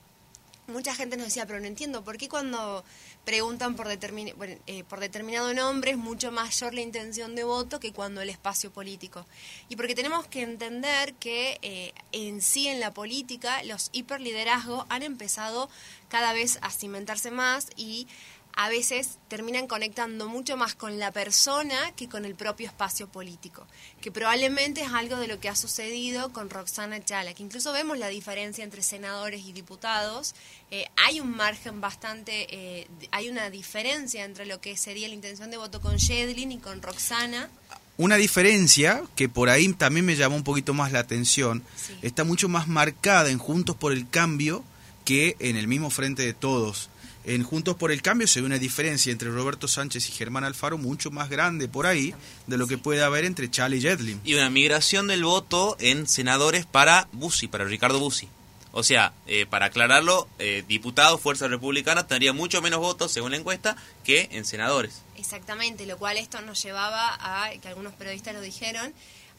mucha 0.67 0.95
gente 0.95 1.17
nos 1.17 1.27
decía, 1.27 1.45
pero 1.45 1.59
no 1.59 1.67
entiendo, 1.67 2.03
¿por 2.03 2.17
qué 2.17 2.29
cuando 2.29 2.83
preguntan 3.25 3.75
por, 3.75 3.87
eh, 3.91 4.83
por 4.87 4.99
determinado 4.99 5.53
nombre 5.53 5.91
es 5.91 5.97
mucho 5.97 6.31
mayor 6.31 6.73
la 6.73 6.81
intención 6.81 7.35
de 7.35 7.43
voto 7.43 7.79
que 7.79 7.93
cuando 7.93 8.21
el 8.21 8.29
espacio 8.29 8.71
político? 8.71 9.25
Y 9.69 9.75
porque 9.75 9.95
tenemos 9.95 10.27
que 10.27 10.41
entender 10.41 11.13
que 11.15 11.59
eh, 11.61 11.93
en 12.11 12.41
sí 12.41 12.67
en 12.67 12.79
la 12.79 12.93
política 12.93 13.63
los 13.63 13.89
hiperliderazgos 13.91 14.85
han 14.89 15.03
empezado 15.03 15.69
cada 16.09 16.33
vez 16.33 16.59
a 16.61 16.69
cimentarse 16.69 17.31
más 17.31 17.67
y 17.75 18.07
a 18.55 18.69
veces 18.69 19.17
terminan 19.27 19.67
conectando 19.67 20.29
mucho 20.29 20.57
más 20.57 20.75
con 20.75 20.99
la 20.99 21.11
persona 21.11 21.75
que 21.95 22.07
con 22.07 22.23
el 22.25 22.35
propio 22.35 22.67
espacio 22.67 23.07
político, 23.07 23.65
que 23.99 24.11
probablemente 24.11 24.81
es 24.81 24.91
algo 24.91 25.17
de 25.17 25.27
lo 25.27 25.39
que 25.39 25.49
ha 25.49 25.55
sucedido 25.55 26.31
con 26.31 26.49
Roxana 26.49 27.03
Chala, 27.03 27.33
que 27.33 27.43
incluso 27.43 27.73
vemos 27.73 27.97
la 27.97 28.09
diferencia 28.09 28.63
entre 28.63 28.83
senadores 28.83 29.45
y 29.45 29.53
diputados, 29.53 30.35
eh, 30.69 30.85
hay 30.97 31.19
un 31.19 31.35
margen 31.35 31.81
bastante, 31.81 32.47
eh, 32.49 32.87
hay 33.11 33.29
una 33.29 33.49
diferencia 33.49 34.23
entre 34.23 34.45
lo 34.45 34.61
que 34.61 34.77
sería 34.77 35.07
la 35.07 35.15
intención 35.15 35.49
de 35.49 35.57
voto 35.57 35.81
con 35.81 35.97
Shedlin 35.97 36.51
y 36.51 36.57
con 36.59 36.81
Roxana. 36.81 37.49
Una 37.97 38.17
diferencia 38.17 39.03
que 39.15 39.29
por 39.29 39.49
ahí 39.49 39.71
también 39.73 40.05
me 40.05 40.15
llamó 40.15 40.35
un 40.35 40.43
poquito 40.43 40.73
más 40.73 40.91
la 40.91 40.99
atención, 40.99 41.63
está 42.01 42.23
mucho 42.23 42.49
más 42.49 42.67
marcada 42.67 43.29
en 43.29 43.39
Juntos 43.39 43.75
por 43.75 43.93
el 43.93 44.09
Cambio 44.09 44.63
que 45.05 45.35
en 45.39 45.57
el 45.57 45.67
mismo 45.67 45.89
frente 45.89 46.23
de 46.23 46.33
todos 46.33 46.89
en 47.25 47.43
Juntos 47.43 47.75
por 47.75 47.91
el 47.91 48.01
Cambio 48.01 48.27
se 48.27 48.41
ve 48.41 48.47
una 48.47 48.59
diferencia 48.59 49.11
entre 49.11 49.29
Roberto 49.29 49.67
Sánchez 49.67 50.09
y 50.09 50.11
Germán 50.11 50.43
Alfaro 50.43 50.77
mucho 50.77 51.11
más 51.11 51.29
grande 51.29 51.67
por 51.67 51.85
ahí 51.85 52.13
de 52.47 52.57
lo 52.57 52.67
que 52.67 52.77
puede 52.77 53.03
haber 53.03 53.25
entre 53.25 53.49
Charlie 53.49 53.77
y 53.77 53.81
Jedlin. 53.81 54.21
Y 54.23 54.33
una 54.35 54.49
migración 54.49 55.07
del 55.07 55.23
voto 55.23 55.77
en 55.79 56.07
senadores 56.07 56.65
para 56.65 57.07
Bussi, 57.11 57.47
para 57.47 57.65
Ricardo 57.65 57.99
Bussi. 57.99 58.27
O 58.75 58.81
sea, 58.81 59.13
eh, 59.27 59.45
para 59.45 59.67
aclararlo, 59.67 60.27
eh, 60.39 60.63
diputado, 60.67 61.19
Fuerza 61.19 61.47
Republicana, 61.47 62.07
tendría 62.07 62.33
mucho 62.33 62.59
menos 62.59 62.79
votos, 62.79 63.11
según 63.11 63.31
la 63.31 63.37
encuesta, 63.37 63.77
que 64.03 64.29
en 64.31 64.45
senadores. 64.45 65.03
Exactamente, 65.15 65.85
lo 65.85 65.99
cual 65.99 66.17
esto 66.17 66.41
nos 66.41 66.61
llevaba 66.63 67.15
a, 67.19 67.51
que 67.51 67.67
algunos 67.67 67.93
periodistas 67.93 68.33
lo 68.33 68.41
dijeron, 68.41 68.91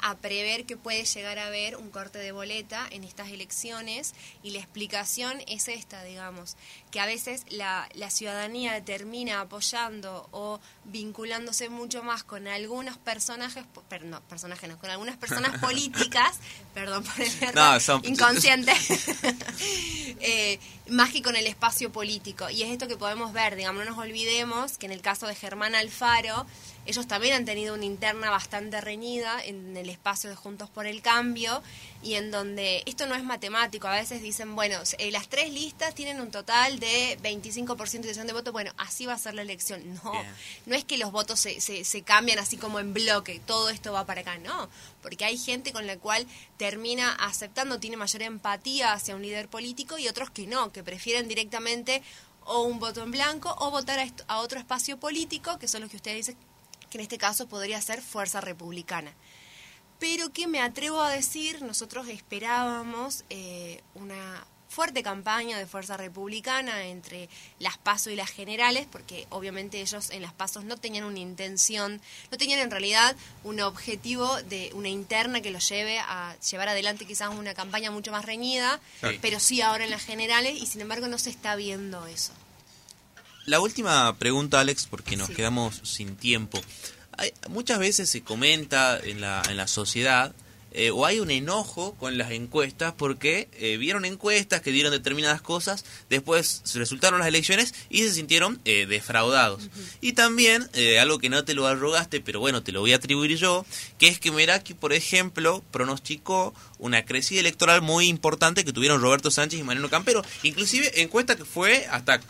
a 0.06 0.18
prever 0.18 0.66
que 0.66 0.76
puede 0.76 1.06
llegar 1.06 1.38
a 1.38 1.46
haber 1.46 1.76
un 1.76 1.88
corte 1.88 2.18
de 2.18 2.30
boleta 2.30 2.86
en 2.90 3.04
estas 3.04 3.30
elecciones 3.30 4.12
y 4.42 4.50
la 4.50 4.58
explicación 4.58 5.38
es 5.46 5.66
esta, 5.68 6.04
digamos, 6.04 6.58
que 6.90 7.00
a 7.00 7.06
veces 7.06 7.46
la, 7.48 7.88
la 7.94 8.10
ciudadanía 8.10 8.84
termina 8.84 9.40
apoyando 9.40 10.28
o 10.30 10.60
vinculándose 10.84 11.70
mucho 11.70 12.02
más 12.02 12.22
con 12.22 12.46
algunos 12.48 12.98
personajes, 12.98 13.64
pero 13.88 14.04
no, 14.04 14.20
personajes 14.24 14.68
no, 14.68 14.78
con 14.78 14.90
algunas 14.90 15.16
personas 15.16 15.58
políticas, 15.60 16.38
perdón 16.74 17.02
por 17.02 17.22
el 17.22 17.32
error, 17.42 17.80
inconsciente, 18.04 18.72
eh, 20.20 20.60
más 20.90 21.12
que 21.12 21.22
con 21.22 21.34
el 21.34 21.46
espacio 21.46 21.90
político. 21.90 22.50
Y 22.50 22.62
es 22.62 22.70
esto 22.70 22.88
que 22.88 22.98
podemos 22.98 23.32
ver, 23.32 23.56
digamos, 23.56 23.86
no 23.86 23.92
nos 23.92 23.98
olvidemos 23.98 24.76
que 24.76 24.84
en 24.84 24.92
el 24.92 25.00
caso 25.00 25.26
de 25.26 25.34
Germán 25.34 25.74
Alfaro, 25.74 26.44
ellos 26.86 27.06
también 27.06 27.34
han 27.34 27.44
tenido 27.44 27.74
una 27.74 27.84
interna 27.84 28.30
bastante 28.30 28.80
reñida 28.80 29.42
en 29.42 29.76
el 29.76 29.88
espacio 29.88 30.28
de 30.28 30.36
Juntos 30.36 30.68
por 30.68 30.86
el 30.86 31.00
Cambio 31.00 31.62
y 32.02 32.14
en 32.14 32.30
donde 32.30 32.82
esto 32.84 33.06
no 33.06 33.14
es 33.14 33.24
matemático. 33.24 33.88
A 33.88 33.94
veces 33.94 34.20
dicen, 34.20 34.54
bueno, 34.54 34.78
eh, 34.98 35.10
las 35.10 35.28
tres 35.28 35.50
listas 35.50 35.94
tienen 35.94 36.20
un 36.20 36.30
total 36.30 36.78
de 36.78 37.18
25% 37.22 37.90
de 37.90 37.96
intención 37.96 38.26
de 38.26 38.32
voto, 38.34 38.52
bueno, 38.52 38.72
así 38.76 39.06
va 39.06 39.14
a 39.14 39.18
ser 39.18 39.34
la 39.34 39.42
elección. 39.42 39.82
No, 40.04 40.12
no 40.66 40.74
es 40.74 40.84
que 40.84 40.98
los 40.98 41.12
votos 41.12 41.40
se, 41.40 41.60
se, 41.60 41.84
se 41.84 42.02
cambian 42.02 42.38
así 42.38 42.56
como 42.56 42.80
en 42.80 42.92
bloque, 42.92 43.40
todo 43.46 43.70
esto 43.70 43.92
va 43.92 44.04
para 44.04 44.20
acá, 44.20 44.36
no, 44.38 44.68
porque 45.02 45.24
hay 45.24 45.38
gente 45.38 45.72
con 45.72 45.86
la 45.86 45.96
cual 45.96 46.26
termina 46.58 47.12
aceptando, 47.12 47.80
tiene 47.80 47.96
mayor 47.96 48.22
empatía 48.22 48.92
hacia 48.92 49.14
un 49.14 49.22
líder 49.22 49.48
político 49.48 49.96
y 49.98 50.08
otros 50.08 50.30
que 50.30 50.46
no, 50.46 50.72
que 50.72 50.82
prefieren 50.82 51.28
directamente 51.28 52.02
o 52.44 52.62
un 52.64 52.78
voto 52.78 53.02
en 53.02 53.10
blanco 53.10 53.54
o 53.58 53.70
votar 53.70 53.98
a, 53.98 54.06
a 54.26 54.40
otro 54.40 54.58
espacio 54.58 54.98
político, 54.98 55.58
que 55.58 55.68
son 55.68 55.80
los 55.80 55.90
que 55.90 55.96
ustedes 55.96 56.26
dicen 56.26 56.36
que 56.94 56.98
en 56.98 57.02
este 57.02 57.18
caso 57.18 57.48
podría 57.48 57.82
ser 57.82 58.00
Fuerza 58.00 58.40
Republicana. 58.40 59.12
Pero 59.98 60.32
que 60.32 60.46
me 60.46 60.60
atrevo 60.60 61.02
a 61.02 61.10
decir, 61.10 61.60
nosotros 61.60 62.06
esperábamos 62.06 63.24
eh, 63.30 63.82
una 63.96 64.46
fuerte 64.68 65.02
campaña 65.02 65.58
de 65.58 65.66
Fuerza 65.66 65.96
Republicana 65.96 66.84
entre 66.84 67.28
las 67.58 67.78
PASO 67.78 68.10
y 68.10 68.14
las 68.14 68.30
generales, 68.30 68.86
porque 68.88 69.26
obviamente 69.30 69.80
ellos 69.80 70.10
en 70.10 70.22
las 70.22 70.32
PASOs 70.32 70.62
no 70.62 70.76
tenían 70.76 71.02
una 71.02 71.18
intención, 71.18 72.00
no 72.30 72.38
tenían 72.38 72.60
en 72.60 72.70
realidad 72.70 73.16
un 73.42 73.60
objetivo 73.60 74.40
de 74.42 74.70
una 74.74 74.88
interna 74.88 75.40
que 75.40 75.50
los 75.50 75.68
lleve 75.68 75.98
a 75.98 76.36
llevar 76.48 76.68
adelante 76.68 77.06
quizás 77.06 77.30
una 77.30 77.54
campaña 77.54 77.90
mucho 77.90 78.12
más 78.12 78.24
reñida, 78.24 78.78
pero 79.20 79.40
sí 79.40 79.62
ahora 79.62 79.82
en 79.82 79.90
las 79.90 80.04
generales 80.04 80.54
y 80.62 80.66
sin 80.66 80.80
embargo 80.80 81.08
no 81.08 81.18
se 81.18 81.30
está 81.30 81.56
viendo 81.56 82.06
eso. 82.06 82.32
La 83.46 83.60
última 83.60 84.16
pregunta, 84.18 84.60
Alex, 84.60 84.86
porque 84.88 85.16
nos 85.16 85.30
quedamos 85.30 85.80
sin 85.82 86.16
tiempo. 86.16 86.60
muchas 87.48 87.78
veces 87.78 88.08
se 88.08 88.22
comenta 88.22 88.98
en 88.98 89.20
la, 89.20 89.42
en 89.48 89.56
la 89.56 89.66
sociedad 89.66 90.34
eh, 90.76 90.90
o 90.90 91.06
hay 91.06 91.20
un 91.20 91.30
enojo 91.30 91.94
con 91.94 92.18
las 92.18 92.32
encuestas 92.32 92.92
porque 92.94 93.48
eh, 93.52 93.76
vieron 93.76 94.04
encuestas 94.04 94.60
que 94.60 94.72
dieron 94.72 94.90
determinadas 94.90 95.40
cosas, 95.40 95.84
después 96.10 96.62
resultaron 96.74 97.20
las 97.20 97.28
elecciones 97.28 97.72
y 97.90 98.00
se 98.02 98.12
sintieron 98.12 98.60
eh, 98.64 98.84
defraudados. 98.86 99.70
Y 100.00 100.14
también, 100.14 100.68
algo 101.00 101.20
que 101.20 101.28
no 101.28 101.44
te 101.44 101.54
lo 101.54 101.68
arrogaste, 101.68 102.20
pero 102.20 102.40
bueno, 102.40 102.64
te 102.64 102.72
lo 102.72 102.80
voy 102.80 102.92
a 102.92 102.96
atribuir 102.96 103.36
yo, 103.36 103.64
que 103.98 104.08
es 104.08 104.18
que 104.18 104.32
Meraki, 104.32 104.74
por 104.74 104.92
ejemplo, 104.92 105.62
pronosticó 105.70 106.52
una 106.78 107.04
crecida 107.04 107.38
electoral 107.38 107.80
muy 107.80 108.08
importante 108.08 108.64
que 108.64 108.72
tuvieron 108.72 109.00
Roberto 109.00 109.30
Sánchez 109.30 109.60
y 109.60 109.62
Mariano 109.62 109.88
Campero, 109.88 110.22
inclusive 110.42 111.02
encuesta 111.02 111.36
que 111.36 111.44
fue 111.44 111.86
hasta 111.86 112.20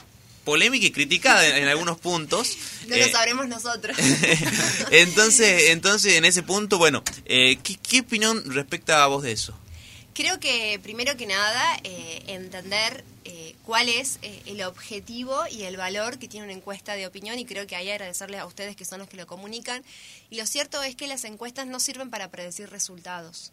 polémica 0.44 0.86
y 0.86 0.90
criticada 0.90 1.58
en, 1.58 1.68
algunos 1.68 1.98
puntos. 1.98 2.56
No 2.84 2.96
lo 2.96 3.02
eh, 3.02 3.10
sabremos 3.10 3.48
nosotros. 3.48 3.96
entonces, 4.90 5.70
entonces, 5.70 6.16
en 6.16 6.26
ese 6.26 6.42
punto, 6.42 6.76
bueno, 6.76 7.02
eh, 7.24 7.56
¿qué, 7.62 7.76
¿qué, 7.76 8.00
opinión 8.00 8.44
respecta 8.52 9.02
a 9.02 9.06
vos 9.06 9.22
de 9.22 9.32
eso? 9.32 9.58
Creo 10.12 10.38
que 10.38 10.78
primero 10.82 11.16
que 11.16 11.24
nada 11.26 11.80
eh, 11.82 12.22
entender 12.26 13.04
eh, 13.24 13.56
cuál 13.64 13.88
es 13.88 14.18
eh, 14.22 14.42
el 14.46 14.62
objetivo 14.62 15.34
y 15.50 15.62
el 15.62 15.76
valor 15.76 16.18
que 16.18 16.28
tiene 16.28 16.44
una 16.44 16.52
encuesta 16.52 16.94
de 16.94 17.06
opinión 17.06 17.38
y 17.38 17.46
creo 17.46 17.66
que 17.66 17.74
hay 17.74 17.86
que 17.86 17.92
agradecerles 17.92 18.40
a 18.40 18.46
ustedes 18.46 18.76
que 18.76 18.84
son 18.84 18.98
los 18.98 19.08
que 19.08 19.16
lo 19.16 19.26
comunican. 19.26 19.82
Y 20.30 20.36
lo 20.36 20.46
cierto 20.46 20.82
es 20.82 20.94
que 20.94 21.06
las 21.06 21.24
encuestas 21.24 21.66
no 21.66 21.80
sirven 21.80 22.10
para 22.10 22.30
predecir 22.30 22.68
resultados. 22.70 23.52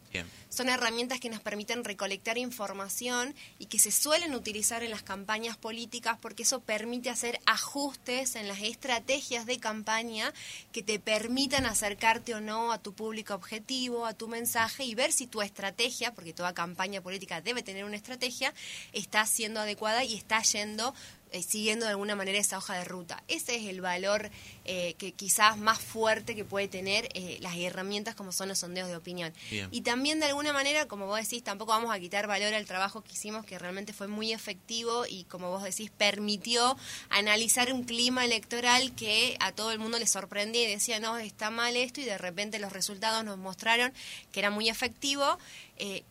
Son 0.49 0.67
herramientas 0.67 1.19
que 1.19 1.29
nos 1.29 1.39
permiten 1.39 1.83
recolectar 1.85 2.37
información 2.37 3.33
y 3.59 3.67
que 3.67 3.79
se 3.79 3.91
suelen 3.91 4.35
utilizar 4.35 4.83
en 4.83 4.91
las 4.91 5.03
campañas 5.03 5.55
políticas 5.55 6.17
porque 6.21 6.43
eso 6.43 6.59
permite 6.59 7.09
hacer 7.09 7.39
ajustes 7.45 8.35
en 8.35 8.47
las 8.47 8.59
estrategias 8.59 9.45
de 9.45 9.59
campaña 9.59 10.33
que 10.73 10.83
te 10.83 10.99
permitan 10.99 11.65
acercarte 11.65 12.35
o 12.35 12.41
no 12.41 12.71
a 12.71 12.77
tu 12.77 12.93
público 12.93 13.33
objetivo, 13.33 14.05
a 14.05 14.13
tu 14.13 14.27
mensaje 14.27 14.83
y 14.83 14.95
ver 14.95 15.11
si 15.11 15.27
tu 15.27 15.41
estrategia, 15.41 16.13
porque 16.13 16.33
toda 16.33 16.53
campaña 16.53 17.01
política 17.01 17.41
debe 17.41 17.63
tener 17.63 17.85
una 17.85 17.95
estrategia, 17.95 18.53
está 18.91 19.25
siendo 19.25 19.60
adecuada 19.61 20.03
y 20.03 20.15
está 20.15 20.41
yendo 20.41 20.93
eh, 21.33 21.43
siguiendo 21.43 21.85
de 21.85 21.91
alguna 21.91 22.17
manera 22.17 22.37
esa 22.37 22.57
hoja 22.57 22.73
de 22.73 22.83
ruta. 22.83 23.23
Ese 23.29 23.55
es 23.55 23.67
el 23.67 23.79
valor 23.79 24.29
eh, 24.65 24.95
que 24.97 25.13
quizás 25.13 25.57
más 25.57 25.79
fuerte 25.79 26.35
que 26.35 26.43
puede 26.43 26.67
tener 26.67 27.07
eh, 27.13 27.37
las 27.39 27.55
herramientas 27.55 28.15
como 28.15 28.33
son 28.33 28.49
los 28.49 28.59
sondeos 28.59 28.89
de 28.89 28.97
opinión. 28.97 29.33
Y 29.71 29.81
también 29.81 30.19
de 30.19 30.25
alguna 30.25 30.51
manera, 30.51 30.89
como 30.89 31.05
vos 31.05 31.21
decís, 31.21 31.41
tampoco 31.41 31.71
vamos 31.71 31.95
a 31.95 31.99
quitar 31.99 32.27
valor 32.27 32.53
al 32.53 32.65
trabajo 32.65 33.01
que 33.01 33.13
hicimos, 33.13 33.45
que 33.45 33.57
realmente 33.57 33.93
fue 33.93 34.09
muy 34.09 34.33
efectivo 34.33 35.05
y 35.07 35.23
como 35.23 35.49
vos 35.51 35.63
decís, 35.63 35.89
permitió 35.89 36.77
analizar 37.09 37.71
un 37.71 37.85
clima 37.85 38.25
electoral 38.25 38.93
que 38.93 39.37
a 39.39 39.53
todo 39.53 39.71
el 39.71 39.79
mundo 39.79 39.99
le 39.99 40.07
sorprendía 40.07 40.67
y 40.67 40.71
decía, 40.71 40.99
no, 40.99 41.17
está 41.17 41.49
mal 41.49 41.77
esto 41.77 42.01
y 42.01 42.03
de 42.03 42.17
repente 42.17 42.59
los 42.59 42.73
resultados 42.73 43.23
nos 43.23 43.37
mostraron 43.37 43.93
que 44.33 44.41
era 44.41 44.49
muy 44.49 44.67
efectivo. 44.67 45.37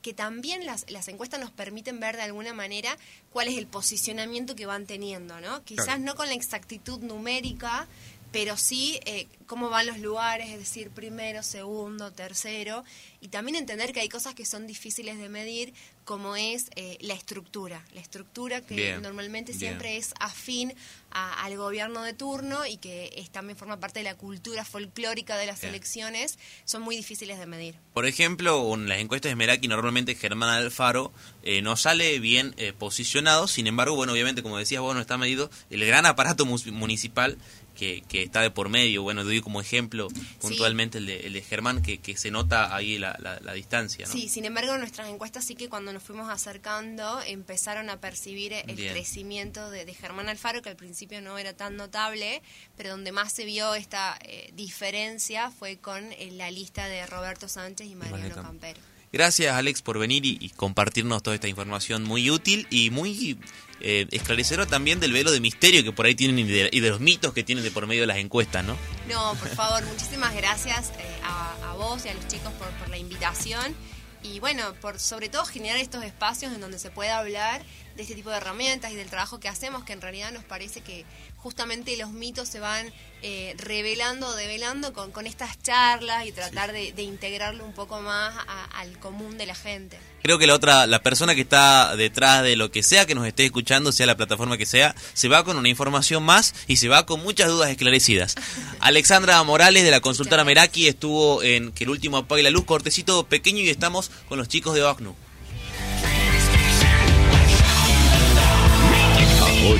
que 0.02 0.14
también 0.14 0.66
las, 0.66 0.90
las 0.90 1.06
encuestas 1.06 1.38
nos 1.38 1.52
permiten 1.52 2.00
ver 2.00 2.16
de 2.16 2.22
alguna 2.22 2.52
manera 2.52 2.96
cuál 3.32 3.46
es 3.48 3.56
el 3.56 3.66
posicionamiento 3.66 4.56
que 4.56 4.66
van 4.66 4.86
teniendo, 4.86 5.09
¿no? 5.18 5.64
Quizás 5.64 5.98
no 5.98 6.14
con 6.14 6.28
la 6.28 6.34
exactitud 6.34 7.00
numérica, 7.00 7.86
pero 8.32 8.56
sí 8.56 9.00
eh, 9.06 9.26
cómo 9.46 9.68
van 9.68 9.86
los 9.86 9.98
lugares, 9.98 10.48
es 10.50 10.58
decir, 10.58 10.90
primero, 10.90 11.42
segundo, 11.42 12.12
tercero, 12.12 12.84
y 13.20 13.28
también 13.28 13.56
entender 13.56 13.92
que 13.92 14.00
hay 14.00 14.08
cosas 14.08 14.34
que 14.34 14.44
son 14.44 14.66
difíciles 14.66 15.18
de 15.18 15.28
medir, 15.28 15.74
como 16.04 16.34
es 16.36 16.70
eh, 16.76 16.98
la 17.00 17.14
estructura, 17.14 17.84
la 17.92 18.00
estructura 18.00 18.62
que 18.62 18.98
normalmente 18.98 19.52
siempre 19.52 19.96
es 19.96 20.12
afín 20.18 20.72
al 21.10 21.56
gobierno 21.56 22.02
de 22.02 22.14
turno 22.14 22.66
y 22.66 22.78
que 22.78 23.12
es, 23.16 23.30
también 23.30 23.56
forma 23.56 23.78
parte 23.78 24.00
de 24.00 24.04
la 24.04 24.16
cultura 24.16 24.64
folclórica 24.64 25.36
de 25.36 25.46
las 25.46 25.62
elecciones, 25.62 26.38
son 26.64 26.82
muy 26.82 26.96
difíciles 26.96 27.38
de 27.38 27.46
medir. 27.46 27.74
Por 27.92 28.06
ejemplo, 28.06 28.74
en 28.74 28.88
las 28.88 28.98
encuestas 28.98 29.30
de 29.30 29.36
Meraki 29.36 29.68
normalmente 29.68 30.14
Germán 30.14 30.50
Alfaro 30.50 31.12
eh, 31.42 31.62
no 31.62 31.76
sale 31.76 32.18
bien 32.18 32.54
posicionado, 32.78 33.46
sin 33.46 33.66
embargo, 33.66 33.94
bueno, 33.94 34.12
obviamente 34.12 34.42
como 34.42 34.58
decías 34.58 34.82
vos 34.82 34.94
no 34.94 35.00
está 35.00 35.16
medido 35.16 35.50
el 35.70 35.84
gran 35.84 36.06
aparato 36.06 36.44
municipal 36.46 37.36
que, 37.80 38.22
está 38.22 38.42
de 38.42 38.50
por 38.50 38.68
medio. 38.68 39.02
Bueno, 39.02 39.24
doy 39.24 39.40
como 39.40 39.60
ejemplo 39.60 40.08
puntualmente 40.40 40.98
el, 40.98 41.06
de, 41.06 41.20
el 41.20 41.32
de 41.32 41.42
Germán, 41.42 41.82
que, 41.82 41.98
que 41.98 42.16
se 42.16 42.30
nota 42.30 42.74
ahí 42.74 42.98
la, 42.98 43.16
la, 43.20 43.52
distancia. 43.52 44.06
Sí, 44.06 44.28
sin 44.28 44.44
embargo, 44.44 44.76
nuestras 44.78 45.08
encuestas 45.08 45.44
sí 45.44 45.54
que 45.54 45.68
cuando 45.68 45.92
nos 45.92 46.02
fuimos 46.02 46.28
acercando 46.30 47.20
empezaron 47.26 47.90
a 47.90 48.00
percibir 48.00 48.52
el 48.52 48.76
crecimiento 48.76 49.70
de, 49.70 49.90
Germán 49.94 50.28
Alfaro, 50.28 50.62
que 50.62 50.68
al 50.68 50.76
principio 50.76 51.20
no 51.20 51.36
era 51.38 51.52
tan 51.52 51.76
notable, 51.76 52.42
pero 52.76 52.90
donde 52.90 53.12
más 53.12 53.32
se 53.32 53.44
vio 53.44 53.74
esta 53.74 54.18
eh, 54.22 54.50
diferencia 54.54 55.50
fue 55.50 55.78
con 55.78 56.12
eh, 56.12 56.30
la 56.32 56.50
lista 56.50 56.86
de 56.86 57.04
Roberto 57.06 57.48
Sánchez 57.48 57.88
y 57.88 57.96
Mariano 57.96 58.36
Campero. 58.36 58.80
Gracias 59.12 59.54
Alex 59.54 59.82
por 59.82 59.98
venir 59.98 60.24
y, 60.24 60.50
compartirnos 60.50 61.22
toda 61.22 61.34
esta 61.34 61.48
información 61.48 62.04
muy 62.04 62.30
útil 62.30 62.66
y 62.70 62.90
muy 62.90 63.38
eh, 63.80 64.06
esclarecedora 64.12 64.66
también 64.66 65.00
del 65.00 65.12
velo 65.12 65.32
de 65.32 65.40
misterio 65.40 65.82
que 65.82 65.90
por 65.90 66.06
ahí 66.06 66.14
tienen 66.14 66.38
y 66.38 66.44
de, 66.44 66.90
los 66.90 67.00
mitos 67.00 67.32
que 67.32 67.42
tienen 67.42 67.64
de 67.64 67.70
por 67.70 67.86
medio 67.86 68.02
de 68.02 68.06
las 68.06 68.18
encuestas, 68.18 68.64
¿no? 68.64 68.76
No, 69.08 69.34
por 69.34 69.48
favor, 69.48 69.84
muchísimas 69.86 70.34
gracias 70.34 70.90
eh, 70.90 71.20
a, 71.24 71.74
vos 71.74 72.04
y 72.04 72.08
a 72.08 72.14
los 72.14 72.28
chicos 72.28 72.52
por, 72.52 72.68
por 72.72 72.88
la 72.88 72.98
invitación 72.98 73.74
y 74.22 74.38
bueno, 74.38 74.74
por 74.80 74.98
sobre 74.98 75.28
todo 75.28 75.44
generar 75.44 75.78
estos 75.78 76.04
espacios 76.04 76.52
en 76.52 76.60
donde 76.60 76.78
se 76.78 76.90
pueda 76.90 77.18
hablar 77.18 77.62
de 78.00 78.04
este 78.04 78.14
tipo 78.14 78.30
de 78.30 78.38
herramientas 78.38 78.92
y 78.92 78.96
del 78.96 79.10
trabajo 79.10 79.40
que 79.40 79.48
hacemos, 79.48 79.84
que 79.84 79.92
en 79.92 80.00
realidad 80.00 80.32
nos 80.32 80.42
parece 80.42 80.80
que 80.80 81.04
justamente 81.36 81.94
los 81.98 82.10
mitos 82.10 82.48
se 82.48 82.58
van 82.58 82.90
eh, 83.20 83.54
revelando, 83.58 84.34
develando 84.34 84.94
con, 84.94 85.10
con 85.10 85.26
estas 85.26 85.60
charlas 85.62 86.26
y 86.26 86.32
tratar 86.32 86.72
de, 86.72 86.94
integrarlo 87.02 87.62
un 87.62 87.74
poco 87.74 88.00
más 88.00 88.34
al 88.72 88.98
común 88.98 89.36
de 89.36 89.44
la 89.44 89.54
gente. 89.54 89.98
Creo 90.22 90.38
que 90.38 90.46
la 90.46 90.54
otra, 90.54 90.86
la 90.86 91.02
persona 91.02 91.34
que 91.34 91.42
está 91.42 91.94
detrás 91.94 92.42
de 92.42 92.56
lo 92.56 92.70
que 92.70 92.82
sea 92.82 93.04
que 93.04 93.14
nos 93.14 93.26
esté 93.26 93.44
escuchando, 93.44 93.92
sea 93.92 94.06
la 94.06 94.16
plataforma 94.16 94.56
que 94.56 94.66
sea, 94.66 94.94
se 95.12 95.28
va 95.28 95.44
con 95.44 95.58
una 95.58 95.68
información 95.68 96.22
más 96.22 96.54
y 96.66 96.76
se 96.76 96.88
va 96.88 97.04
con 97.04 97.22
muchas 97.22 97.48
dudas 97.48 97.70
esclarecidas. 97.70 98.34
Alexandra 98.80 99.42
Morales 99.42 99.84
de 99.84 99.90
la 99.90 100.00
consultora 100.00 100.44
Meraki 100.44 100.88
estuvo 100.88 101.42
en 101.42 101.72
Que 101.72 101.84
el 101.84 101.90
último 101.90 102.16
apague 102.16 102.42
la 102.42 102.50
luz, 102.50 102.64
cortecito 102.64 103.24
pequeño 103.24 103.60
y 103.60 103.68
estamos 103.68 104.10
con 104.28 104.38
los 104.38 104.48
chicos 104.48 104.74
de 104.74 104.82
OACNU. 104.82 105.14